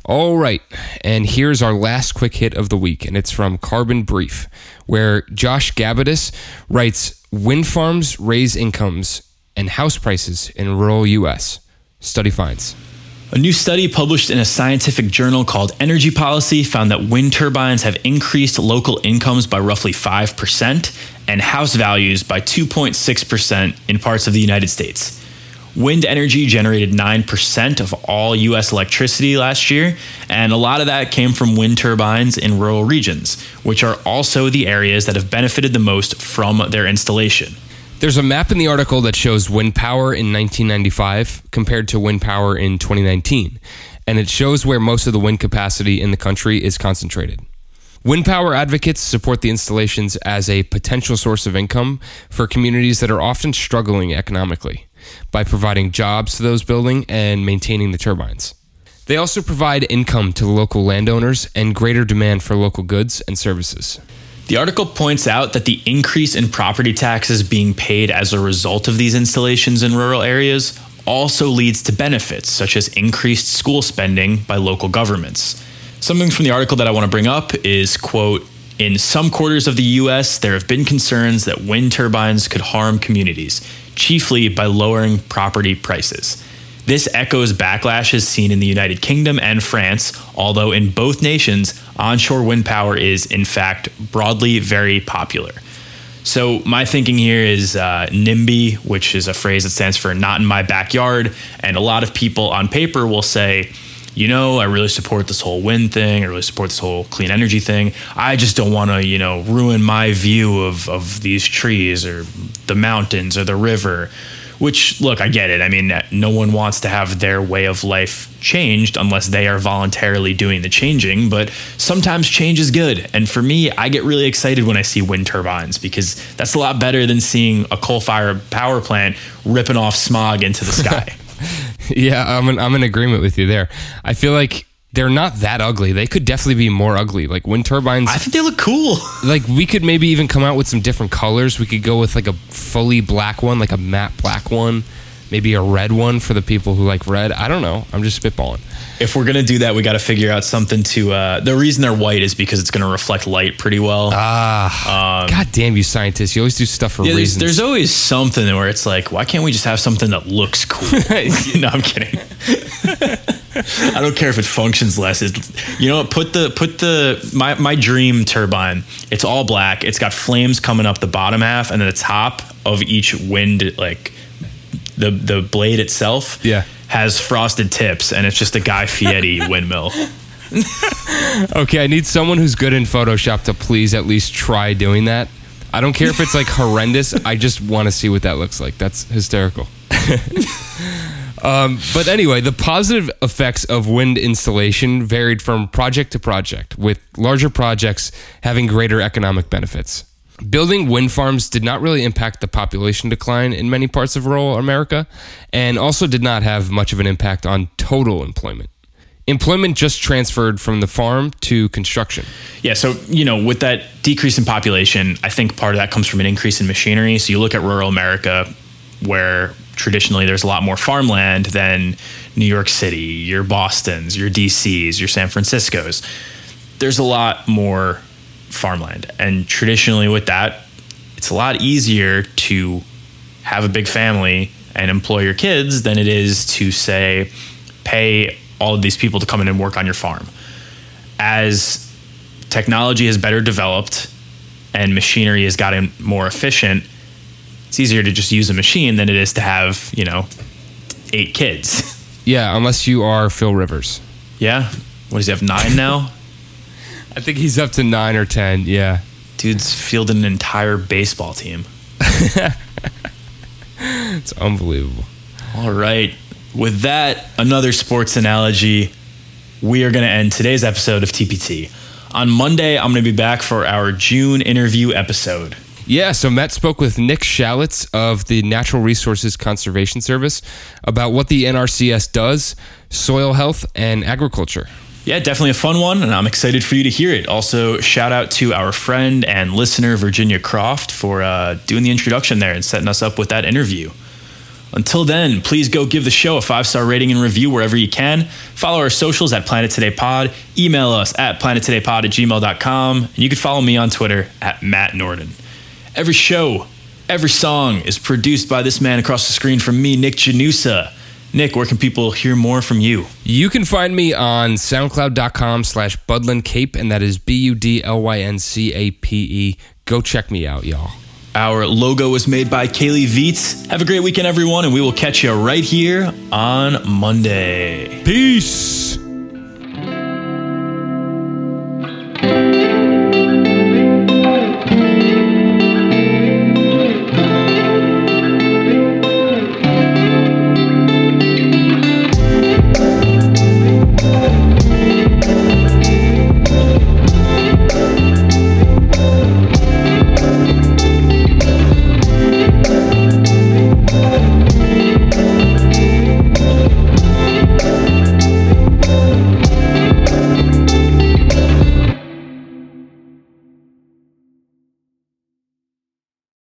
All 0.07 0.39
right. 0.39 0.63
And 1.05 1.27
here's 1.27 1.61
our 1.61 1.75
last 1.75 2.13
quick 2.13 2.37
hit 2.37 2.55
of 2.55 2.71
the 2.71 2.79
week, 2.79 3.05
and 3.05 3.15
it's 3.15 3.31
from 3.31 3.59
Carbon 3.59 4.05
Brief, 4.05 4.49
where 4.87 5.21
Josh 5.35 5.73
Gabbatiss 5.73 6.33
writes 6.71 7.23
Wind 7.31 7.67
farms 7.67 8.19
raise 8.19 8.57
incomes 8.57 9.21
and 9.55 9.69
house 9.69 9.99
prices 9.99 10.49
in 10.57 10.79
rural 10.79 11.07
U.S. 11.07 11.61
Study 12.01 12.31
finds. 12.31 12.75
A 13.33 13.39
new 13.39 13.53
study 13.53 13.89
published 13.89 14.31
in 14.31 14.39
a 14.39 14.45
scientific 14.45 15.09
journal 15.09 15.45
called 15.45 15.73
Energy 15.81 16.13
Policy 16.13 16.63
found 16.63 16.93
that 16.93 17.09
wind 17.09 17.33
turbines 17.33 17.83
have 17.83 17.97
increased 18.05 18.57
local 18.57 19.01
incomes 19.03 19.49
by 19.49 19.59
roughly 19.59 19.91
5% 19.91 21.09
and 21.27 21.41
house 21.41 21.75
values 21.75 22.23
by 22.23 22.41
2.6% 22.41 23.77
in 23.89 23.99
parts 23.99 24.29
of 24.29 24.33
the 24.33 24.39
United 24.39 24.69
States. 24.69 25.21
Wind 25.75 26.07
energy 26.07 26.47
generated 26.47 26.93
9% 26.93 27.81
of 27.81 27.93
all 28.05 28.37
US 28.37 28.71
electricity 28.71 29.37
last 29.37 29.73
year, 29.73 29.97
and 30.29 30.53
a 30.53 30.57
lot 30.57 30.81
of 30.81 30.87
that 30.87 31.11
came 31.11 31.33
from 31.33 31.57
wind 31.57 31.79
turbines 31.79 32.39
in 32.39 32.61
rural 32.61 32.85
regions, 32.85 33.43
which 33.65 33.83
are 33.83 33.99
also 34.07 34.51
the 34.51 34.69
areas 34.69 35.07
that 35.07 35.17
have 35.17 35.33
benefited 35.33 35.73
the 35.73 35.81
most 35.81 36.23
from 36.23 36.63
their 36.71 36.87
installation. 36.87 37.57
There's 37.99 38.19
a 38.19 38.23
map 38.23 38.53
in 38.53 38.59
the 38.59 38.67
article 38.67 39.01
that 39.01 39.17
shows 39.17 39.49
wind 39.49 39.75
power 39.75 40.13
in 40.13 40.31
1995 40.31 41.45
compared 41.51 41.89
to 41.89 41.99
wind 41.99 42.21
power 42.21 42.55
in 42.55 42.79
2019, 42.79 43.59
and 44.07 44.19
it 44.19 44.29
shows 44.29 44.67
where 44.67 44.79
most 44.79 45.07
of 45.07 45.15
the 45.15 45.19
wind 45.19 45.41
capacity 45.41 46.03
in 46.03 46.11
the 46.11 46.19
country 46.19 46.63
is 46.63 46.77
concentrated. 46.77 47.41
Wind 48.05 48.27
power 48.27 48.53
advocates 48.53 49.01
support 49.01 49.41
the 49.41 49.49
installations 49.49 50.17
as 50.17 50.51
a 50.51 50.65
potential 50.65 51.17
source 51.17 51.47
of 51.47 51.57
income 51.57 51.99
for 52.29 52.47
communities 52.47 53.01
that 53.01 53.11
are 53.11 53.23
often 53.23 53.55
struggling 53.55 54.13
economically 54.15 54.87
by 55.31 55.43
providing 55.43 55.91
jobs 55.91 56.37
to 56.37 56.43
those 56.43 56.63
building 56.63 57.07
and 57.09 57.47
maintaining 57.47 57.93
the 57.93 57.99
turbines. 57.99 58.55
They 59.07 59.17
also 59.17 59.41
provide 59.41 59.91
income 59.91 60.35
to 60.35 60.47
local 60.47 60.85
landowners 60.85 61.49
and 61.55 61.75
greater 61.75 62.05
demand 62.05 62.43
for 62.43 62.57
local 62.57 62.83
goods 62.85 63.23
and 63.23 63.39
services. 63.39 63.99
The 64.47 64.59
article 64.59 64.87
points 64.87 65.27
out 65.27 65.55
that 65.55 65.65
the 65.65 65.83
increase 65.87 66.37
in 66.37 66.49
property 66.49 66.93
taxes 66.93 67.43
being 67.43 67.75
paid 67.75 68.13
as 68.13 68.33
a 68.33 68.39
result 68.39 68.87
of 68.87 68.97
these 68.97 69.17
installations 69.17 69.83
in 69.83 69.93
rural 69.93 70.23
areas 70.23 70.79
also 71.05 71.49
leads 71.49 71.83
to 71.85 71.93
benefits, 71.93 72.49
such 72.49 72.77
as 72.77 72.87
increased 72.89 73.53
school 73.53 73.83
spending 73.83 74.39
by 74.39 74.57
local 74.57 74.89
governments. 74.89 75.61
Something 75.99 76.31
from 76.31 76.45
the 76.45 76.53
article 76.53 76.77
that 76.77 76.87
I 76.87 76.93
want 76.93 77.03
to 77.03 77.11
bring 77.11 77.27
up 77.27 77.57
is 77.65 77.97
quote, 77.97 78.47
in 78.79 78.99
some 78.99 79.31
quarters 79.31 79.67
of 79.67 79.75
the 79.75 79.83
US, 79.83 80.39
there 80.39 80.53
have 80.53 80.69
been 80.69 80.85
concerns 80.85 81.45
that 81.47 81.63
wind 81.63 81.91
turbines 81.91 82.47
could 82.47 82.61
harm 82.61 83.01
communities, 83.01 83.67
chiefly 83.97 84.49
by 84.49 84.67
lowering 84.67 85.19
property 85.19 85.75
prices. 85.75 86.46
This 86.87 87.09
echoes 87.13 87.53
backlashes 87.53 88.23
seen 88.23 88.53
in 88.53 88.61
the 88.61 88.67
United 88.67 89.03
Kingdom 89.03 89.41
and 89.41 89.61
France, 89.61 90.13
although 90.37 90.71
in 90.71 90.91
both 90.91 91.21
nations, 91.21 91.83
onshore 91.97 92.45
wind 92.45 92.65
power 92.65 92.97
is, 92.97 93.27
in 93.27 93.45
fact, 93.45 93.89
broadly 94.13 94.61
very 94.61 95.01
popular. 95.01 95.53
So, 96.23 96.61
my 96.61 96.85
thinking 96.85 97.19
here 97.19 97.45
is 97.45 97.77
uh, 97.77 98.07
NIMBY, 98.11 98.77
which 98.85 99.15
is 99.15 99.29
a 99.29 99.35
phrase 99.35 99.65
that 99.65 99.71
stands 99.71 99.97
for 99.97 100.15
not 100.15 100.41
in 100.41 100.47
my 100.47 100.63
backyard. 100.63 101.35
And 101.61 101.77
a 101.77 101.81
lot 101.81 102.03
of 102.03 102.15
people 102.15 102.51
on 102.51 102.69
paper 102.69 103.07
will 103.07 103.23
say, 103.23 103.73
you 104.15 104.29
know, 104.29 104.59
I 104.59 104.65
really 104.65 104.89
support 104.89 105.29
this 105.29 105.41
whole 105.41 105.63
wind 105.63 105.93
thing. 105.93 106.25
I 106.25 106.27
really 106.27 106.43
support 106.43 106.71
this 106.71 106.79
whole 106.79 107.05
clean 107.05 107.31
energy 107.31 107.61
thing. 107.61 107.93
I 108.17 108.37
just 108.37 108.57
don't 108.57 108.73
want 108.73 108.91
to, 108.91 109.07
you 109.07 109.19
know, 109.19 109.43
ruin 109.43 109.83
my 109.83 110.15
view 110.15 110.63
of, 110.63 110.89
of 110.89 111.21
these 111.21 111.45
trees 111.45 112.07
or 112.07 112.25
the 112.67 112.75
mountains 112.75 113.37
or 113.37 113.45
the 113.45 113.57
river 113.57 114.11
which, 114.59 115.01
look, 115.01 115.21
I 115.21 115.29
get 115.29 115.51
it. 115.51 115.61
I 115.61 115.69
mean, 115.69 115.93
no 116.11 116.31
one 116.31 116.53
wants 116.53 116.81
to 116.81 116.89
have 116.89 117.21
their 117.21 117.43
way 117.43 117.67
of 117.67 117.85
life 117.85 118.35
changed 118.41 118.97
unless 118.97 119.29
they 119.29 119.49
are 119.49 119.59
voluntarily 119.59 120.35
doing 120.35 120.63
the 120.63 120.69
changing, 120.69 121.29
but 121.29 121.51
sometimes 121.77 122.29
change 122.29 122.61
is 122.61 122.71
good. 122.71 123.09
And 123.13 123.29
for 123.29 123.43
me, 123.43 123.71
I 123.71 123.89
get 123.89 124.05
really 124.05 124.27
excited 124.27 124.65
when 124.65 124.77
I 124.77 124.83
see 124.83 125.03
wind 125.03 125.27
turbines 125.27 125.79
because 125.79 126.37
that's 126.37 126.55
a 126.55 126.59
lot 126.59 126.81
better 126.81 127.07
than 127.07 127.21
seeing 127.21 127.67
a 127.71 127.77
coal 127.77 128.01
fired 128.01 128.49
power 128.51 128.81
plant 128.81 129.17
ripping 129.45 129.77
off 129.77 129.95
smog 129.95 130.43
into 130.43 130.65
the 130.65 130.73
sky. 130.73 131.17
yeah, 131.89 132.39
I'm 132.39 132.49
in, 132.49 132.59
I'm 132.59 132.75
in 132.75 132.83
agreement 132.83 133.23
with 133.23 133.39
you 133.39 133.47
there. 133.47 133.69
I 134.05 134.15
feel 134.15 134.33
like 134.33 134.67
they're 134.97 135.11
not 135.11 135.35
that 135.37 135.61
ugly. 135.61 135.93
They 135.93 136.07
could 136.07 136.25
definitely 136.25 136.55
be 136.55 136.71
more 136.71 136.97
ugly. 136.97 137.27
Like 137.29 137.47
wind 137.47 137.67
turbines. 137.67 138.09
I 138.11 138.17
think 138.17 138.33
they 138.33 138.41
look 138.41 138.59
cool. 138.59 138.97
Like 139.27 139.47
we 139.49 139.67
could 139.67 139.83
maybe 139.83 140.09
even 140.09 140.29
come 140.29 140.45
out 140.45 140.57
with 140.57 140.69
some 140.69 140.81
different 140.81 141.11
colors. 141.11 141.59
We 141.59 141.67
could 141.67 141.83
go 141.83 141.99
with 141.99 142.15
like 142.15 142.29
a 142.29 142.33
fully 142.33 143.01
black 143.01 143.43
one, 143.43 143.59
like 143.59 143.73
a 143.73 143.77
matte 143.77 144.17
black 144.23 144.51
one, 144.53 144.85
maybe 145.33 145.55
a 145.55 145.61
red 145.61 145.91
one 145.91 146.21
for 146.21 146.33
the 146.33 146.43
people 146.43 146.75
who 146.75 146.85
like 146.85 147.07
red. 147.09 147.33
I 147.33 147.49
don't 147.49 147.61
know. 147.61 147.85
I'm 147.93 148.05
just 148.05 148.23
spitballing. 148.23 148.61
If 149.01 149.17
we're 149.17 149.25
gonna 149.25 149.43
do 149.43 149.59
that, 149.59 149.75
we 149.75 149.83
got 149.83 149.95
to 149.95 149.99
figure 149.99 150.31
out 150.31 150.45
something 150.45 150.83
to. 150.85 151.13
Uh, 151.13 151.41
the 151.41 151.57
reason 151.57 151.83
they're 151.83 151.97
white 151.97 152.23
is 152.23 152.35
because 152.35 152.61
it's 152.61 152.71
gonna 152.71 152.89
reflect 152.89 153.27
light 153.27 153.59
pretty 153.59 153.81
well. 153.81 154.11
Ah, 154.13 155.25
um, 155.25 155.29
god 155.29 155.49
damn 155.51 155.77
you 155.77 155.83
scientists! 155.83 156.37
You 156.37 156.43
always 156.43 156.57
do 156.57 156.67
stuff 156.67 156.93
for 156.93 157.05
yeah, 157.05 157.15
reasons. 157.15 157.41
There's, 157.41 157.57
there's 157.57 157.67
always 157.67 157.93
something 157.93 158.47
where 158.55 158.69
it's 158.69 158.87
like, 158.87 159.11
why 159.11 159.25
can't 159.25 159.43
we 159.43 159.51
just 159.51 159.65
have 159.65 159.81
something 159.81 160.11
that 160.11 160.27
looks 160.27 160.65
cool? 160.65 160.89
no, 161.61 161.69
I'm 161.69 161.83
kidding. 161.83 162.21
I 163.57 164.01
don't 164.01 164.17
care 164.17 164.29
if 164.29 164.39
it 164.39 164.45
functions 164.45 164.99
less. 164.99 165.23
It's, 165.23 165.81
you 165.81 165.89
know, 165.89 166.05
put 166.05 166.33
the 166.33 166.51
put 166.51 166.79
the 166.79 167.31
my 167.35 167.55
my 167.55 167.75
dream 167.75 168.25
turbine. 168.25 168.85
It's 169.11 169.25
all 169.25 169.45
black. 169.45 169.85
It's 169.85 169.99
got 169.99 170.13
flames 170.13 170.61
coming 170.61 170.87
up 170.87 170.99
the 170.99 171.07
bottom 171.07 171.41
half, 171.41 171.71
and 171.71 171.81
then 171.81 171.89
the 171.89 171.97
top 171.97 172.43
of 172.65 172.83
each 172.83 173.15
wind, 173.15 173.77
like 173.79 174.13
the 174.97 175.11
the 175.11 175.43
blade 175.43 175.81
itself, 175.81 176.45
yeah, 176.45 176.65
has 176.89 177.21
frosted 177.21 177.73
tips, 177.73 178.13
and 178.13 178.27
it's 178.27 178.37
just 178.37 178.57
a 178.57 178.61
Guy 178.61 178.87
Fieri 178.87 179.41
windmill. 179.49 179.93
okay, 181.57 181.83
I 181.83 181.87
need 181.87 182.07
someone 182.07 182.39
who's 182.39 182.55
good 182.55 182.73
in 182.73 182.85
Photoshop 182.85 183.45
to 183.45 183.55
please 183.55 183.95
at 183.95 184.07
least 184.07 184.33
try 184.33 184.75
doing 184.75 185.07
that. 185.07 185.29
I 185.73 185.81
don't 185.81 185.93
care 185.93 186.09
if 186.09 186.21
it's 186.21 186.35
like 186.35 186.47
horrendous. 186.47 187.13
I 187.25 187.37
just 187.37 187.61
want 187.61 187.87
to 187.87 187.93
see 187.93 188.09
what 188.09 188.23
that 188.23 188.39
looks 188.39 188.61
like. 188.61 188.79
That's 188.79 189.05
hysterical. 189.05 189.67
Um, 191.47 191.79
but 191.95 192.09
anyway, 192.09 192.41
the 192.41 192.51
positive 192.51 193.09
effects 193.23 193.65
of 193.65 193.89
wind 193.89 194.19
installation 194.19 195.05
varied 195.05 195.41
from 195.41 195.69
project 195.69 196.11
to 196.13 196.19
project, 196.19 196.77
with 196.77 196.99
larger 197.17 197.49
projects 197.49 198.11
having 198.43 198.67
greater 198.67 199.01
economic 199.01 199.49
benefits. 199.49 200.05
Building 200.51 200.89
wind 200.89 201.13
farms 201.13 201.49
did 201.49 201.63
not 201.63 201.81
really 201.81 202.03
impact 202.03 202.41
the 202.41 202.49
population 202.49 203.09
decline 203.11 203.53
in 203.53 203.71
many 203.71 203.87
parts 203.87 204.17
of 204.17 204.27
rural 204.27 204.57
America, 204.57 205.07
and 205.53 205.79
also 205.79 206.09
did 206.09 206.23
not 206.23 206.43
have 206.43 206.71
much 206.73 206.93
of 206.93 206.99
an 206.99 207.07
impact 207.07 207.47
on 207.47 207.69
total 207.77 208.25
employment. 208.25 208.69
Employment 209.29 209.77
just 209.77 210.03
transferred 210.03 210.61
from 210.61 210.81
the 210.81 210.87
farm 210.89 211.31
to 211.43 211.69
construction. 211.69 212.27
Yeah, 212.63 212.75
so, 212.75 212.95
you 213.07 213.25
know, 213.25 213.43
with 213.43 213.61
that 213.61 213.85
decrease 214.03 214.37
in 214.37 214.45
population, 214.45 215.17
I 215.23 215.31
think 215.31 215.57
part 215.57 215.77
of 215.77 215.79
that 215.79 215.93
comes 215.93 216.09
from 216.09 216.19
an 216.19 216.27
increase 216.27 216.61
in 216.61 216.67
machinery. 216.67 217.19
So 217.19 217.31
you 217.31 217.39
look 217.39 217.55
at 217.55 217.61
rural 217.61 217.89
America, 217.89 218.53
where 219.07 219.55
traditionally 219.75 220.27
there's 220.27 220.43
a 220.43 220.47
lot 220.47 220.63
more 220.63 220.77
farmland 220.77 221.47
than 221.47 221.97
New 222.35 222.45
York 222.45 222.69
City, 222.69 222.97
your 222.99 223.45
Boston's, 223.45 224.17
your 224.17 224.31
DC's, 224.31 225.01
your 225.01 225.09
San 225.09 225.29
Francisco's. 225.29 226.03
There's 226.79 226.99
a 226.99 227.05
lot 227.05 227.47
more 227.47 228.01
farmland. 228.49 229.11
And 229.19 229.47
traditionally, 229.47 230.09
with 230.09 230.27
that, 230.27 230.65
it's 231.17 231.31
a 231.31 231.35
lot 231.35 231.61
easier 231.61 232.23
to 232.23 232.83
have 233.43 233.65
a 233.65 233.69
big 233.69 233.89
family 233.89 234.51
and 234.75 234.91
employ 234.91 235.21
your 235.21 235.35
kids 235.35 235.83
than 235.83 235.99
it 235.99 236.09
is 236.09 236.47
to, 236.47 236.71
say, 236.71 237.31
pay 237.85 238.37
all 238.61 238.75
of 238.75 238.83
these 238.83 238.97
people 238.97 239.21
to 239.21 239.27
come 239.27 239.41
in 239.41 239.49
and 239.49 239.59
work 239.59 239.77
on 239.77 239.85
your 239.85 239.95
farm. 239.95 240.27
As 241.19 241.83
technology 242.51 243.07
has 243.07 243.17
better 243.17 243.41
developed 243.41 244.13
and 244.75 244.95
machinery 244.95 245.45
has 245.45 245.57
gotten 245.57 245.93
more 245.99 246.27
efficient, 246.27 246.85
it's 247.77 247.81
easier 247.81 248.03
to 248.03 248.11
just 248.11 248.33
use 248.33 248.49
a 248.49 248.55
machine 248.55 248.97
than 248.97 249.11
it 249.11 249.17
is 249.17 249.35
to 249.35 249.43
have, 249.43 249.93
you 249.95 250.07
know, 250.07 250.25
eight 251.13 251.35
kids. 251.35 251.93
Yeah, 252.25 252.57
unless 252.57 252.89
you 252.89 253.05
are 253.05 253.31
Phil 253.31 253.55
Rivers. 253.55 254.01
Yeah. 254.41 254.65
What 255.11 255.19
does 255.19 255.27
he 255.27 255.31
have, 255.31 255.43
nine 255.43 255.77
now? 255.77 256.11
I 257.17 257.21
think 257.21 257.39
he's 257.39 257.57
up 257.57 257.71
to 257.73 257.85
nine 257.85 258.17
or 258.17 258.25
10. 258.25 258.63
Yeah. 258.63 258.99
Dude's 259.37 259.73
fielded 259.73 260.17
an 260.17 260.25
entire 260.25 260.77
baseball 260.77 261.35
team. 261.35 261.67
it's 263.79 264.33
unbelievable. 264.33 265.05
All 265.55 265.71
right. 265.71 266.17
With 266.53 266.81
that, 266.81 267.29
another 267.39 267.71
sports 267.71 268.17
analogy. 268.17 268.91
We 269.63 269.85
are 269.85 269.93
going 269.93 270.05
to 270.05 270.11
end 270.11 270.33
today's 270.33 270.65
episode 270.65 271.05
of 271.05 271.11
TPT. 271.11 271.71
On 272.13 272.29
Monday, 272.29 272.77
I'm 272.77 272.91
going 272.91 273.05
to 273.05 273.09
be 273.09 273.17
back 273.17 273.41
for 273.41 273.65
our 273.65 273.93
June 273.93 274.43
interview 274.43 274.93
episode. 274.93 275.55
Yeah, 275.89 276.11
so 276.11 276.31
Matt 276.31 276.51
spoke 276.51 276.81
with 276.81 276.99
Nick 276.99 277.21
Schalitz 277.21 277.89
of 277.95 278.25
the 278.25 278.43
Natural 278.43 278.83
Resources 278.83 279.37
Conservation 279.37 280.01
Service 280.01 280.43
about 280.83 281.13
what 281.13 281.29
the 281.29 281.45
NRCS 281.45 282.11
does, 282.11 282.57
soil 282.91 283.35
health, 283.35 283.65
and 283.77 284.03
agriculture. 284.05 284.67
Yeah, 285.05 285.21
definitely 285.21 285.51
a 285.51 285.55
fun 285.55 285.79
one, 285.79 286.03
and 286.03 286.13
I'm 286.13 286.27
excited 286.27 286.65
for 286.65 286.75
you 286.75 286.83
to 286.83 286.91
hear 286.91 287.13
it. 287.13 287.29
Also, 287.29 287.79
shout 287.79 288.11
out 288.11 288.33
to 288.33 288.53
our 288.53 288.73
friend 288.73 289.25
and 289.25 289.53
listener, 289.53 289.97
Virginia 289.97 290.41
Croft, 290.41 290.91
for 290.91 291.23
uh, 291.23 291.55
doing 291.67 291.85
the 291.85 291.93
introduction 291.93 292.41
there 292.41 292.53
and 292.53 292.65
setting 292.65 292.89
us 292.89 293.01
up 293.01 293.17
with 293.17 293.29
that 293.29 293.45
interview. 293.45 293.91
Until 294.73 295.05
then, 295.05 295.41
please 295.41 295.69
go 295.69 295.87
give 295.87 296.05
the 296.05 296.11
show 296.11 296.37
a 296.37 296.43
five 296.43 296.67
star 296.67 296.85
rating 296.85 297.13
and 297.13 297.21
review 297.21 297.49
wherever 297.49 297.77
you 297.77 297.89
can. 297.89 298.25
Follow 298.57 298.81
our 298.81 298.91
socials 298.91 299.33
at 299.33 299.47
Planet 299.47 299.71
Today 299.71 299.93
Pod. 299.93 300.33
Email 300.59 300.91
us 300.91 301.17
at 301.17 301.41
planettodaypod 301.41 302.05
at 302.05 302.11
gmail.com. 302.11 302.97
And 303.05 303.19
you 303.19 303.29
can 303.29 303.39
follow 303.39 303.61
me 303.61 303.77
on 303.77 303.91
Twitter 303.91 304.27
at 304.43 304.65
Matt 304.65 304.93
Norden. 304.95 305.29
Every 305.97 306.13
show, 306.13 306.67
every 307.09 307.31
song 307.31 307.77
is 307.77 307.99
produced 307.99 308.51
by 308.51 308.61
this 308.61 308.83
man 308.83 308.99
across 308.99 309.29
the 309.29 309.33
screen 309.33 309.59
from 309.59 309.81
me, 309.81 309.97
Nick 309.97 310.17
Janusa. 310.17 310.93
Nick, 311.33 311.57
where 311.57 311.65
can 311.65 311.79
people 311.79 312.11
hear 312.11 312.37
more 312.37 312.61
from 312.61 312.81
you? 312.81 313.07
You 313.25 313.49
can 313.49 313.65
find 313.65 313.97
me 313.97 314.13
on 314.13 314.53
soundcloud.com 314.53 315.65
slash 315.65 315.97
Budlyn 316.07 316.45
Cape, 316.45 316.77
and 316.77 316.93
that 316.93 317.01
is 317.01 317.17
B 317.17 317.35
U 317.45 317.55
D 317.55 317.83
L 317.83 318.03
Y 318.03 318.21
N 318.21 318.39
C 318.39 318.75
A 318.75 318.91
P 318.91 319.17
E. 319.25 319.59
Go 319.87 320.03
check 320.03 320.31
me 320.31 320.47
out, 320.47 320.65
y'all. 320.65 320.91
Our 321.35 321.67
logo 321.67 322.11
was 322.11 322.29
made 322.29 322.51
by 322.51 322.67
Kaylee 322.67 323.07
Vietz. 323.07 323.67
Have 323.71 323.81
a 323.81 323.87
great 323.87 324.01
weekend, 324.01 324.27
everyone, 324.27 324.67
and 324.67 324.75
we 324.75 324.83
will 324.83 324.93
catch 324.93 325.25
you 325.25 325.33
right 325.33 325.65
here 325.65 326.13
on 326.31 326.87
Monday. 326.87 328.05
Peace. 328.05 328.96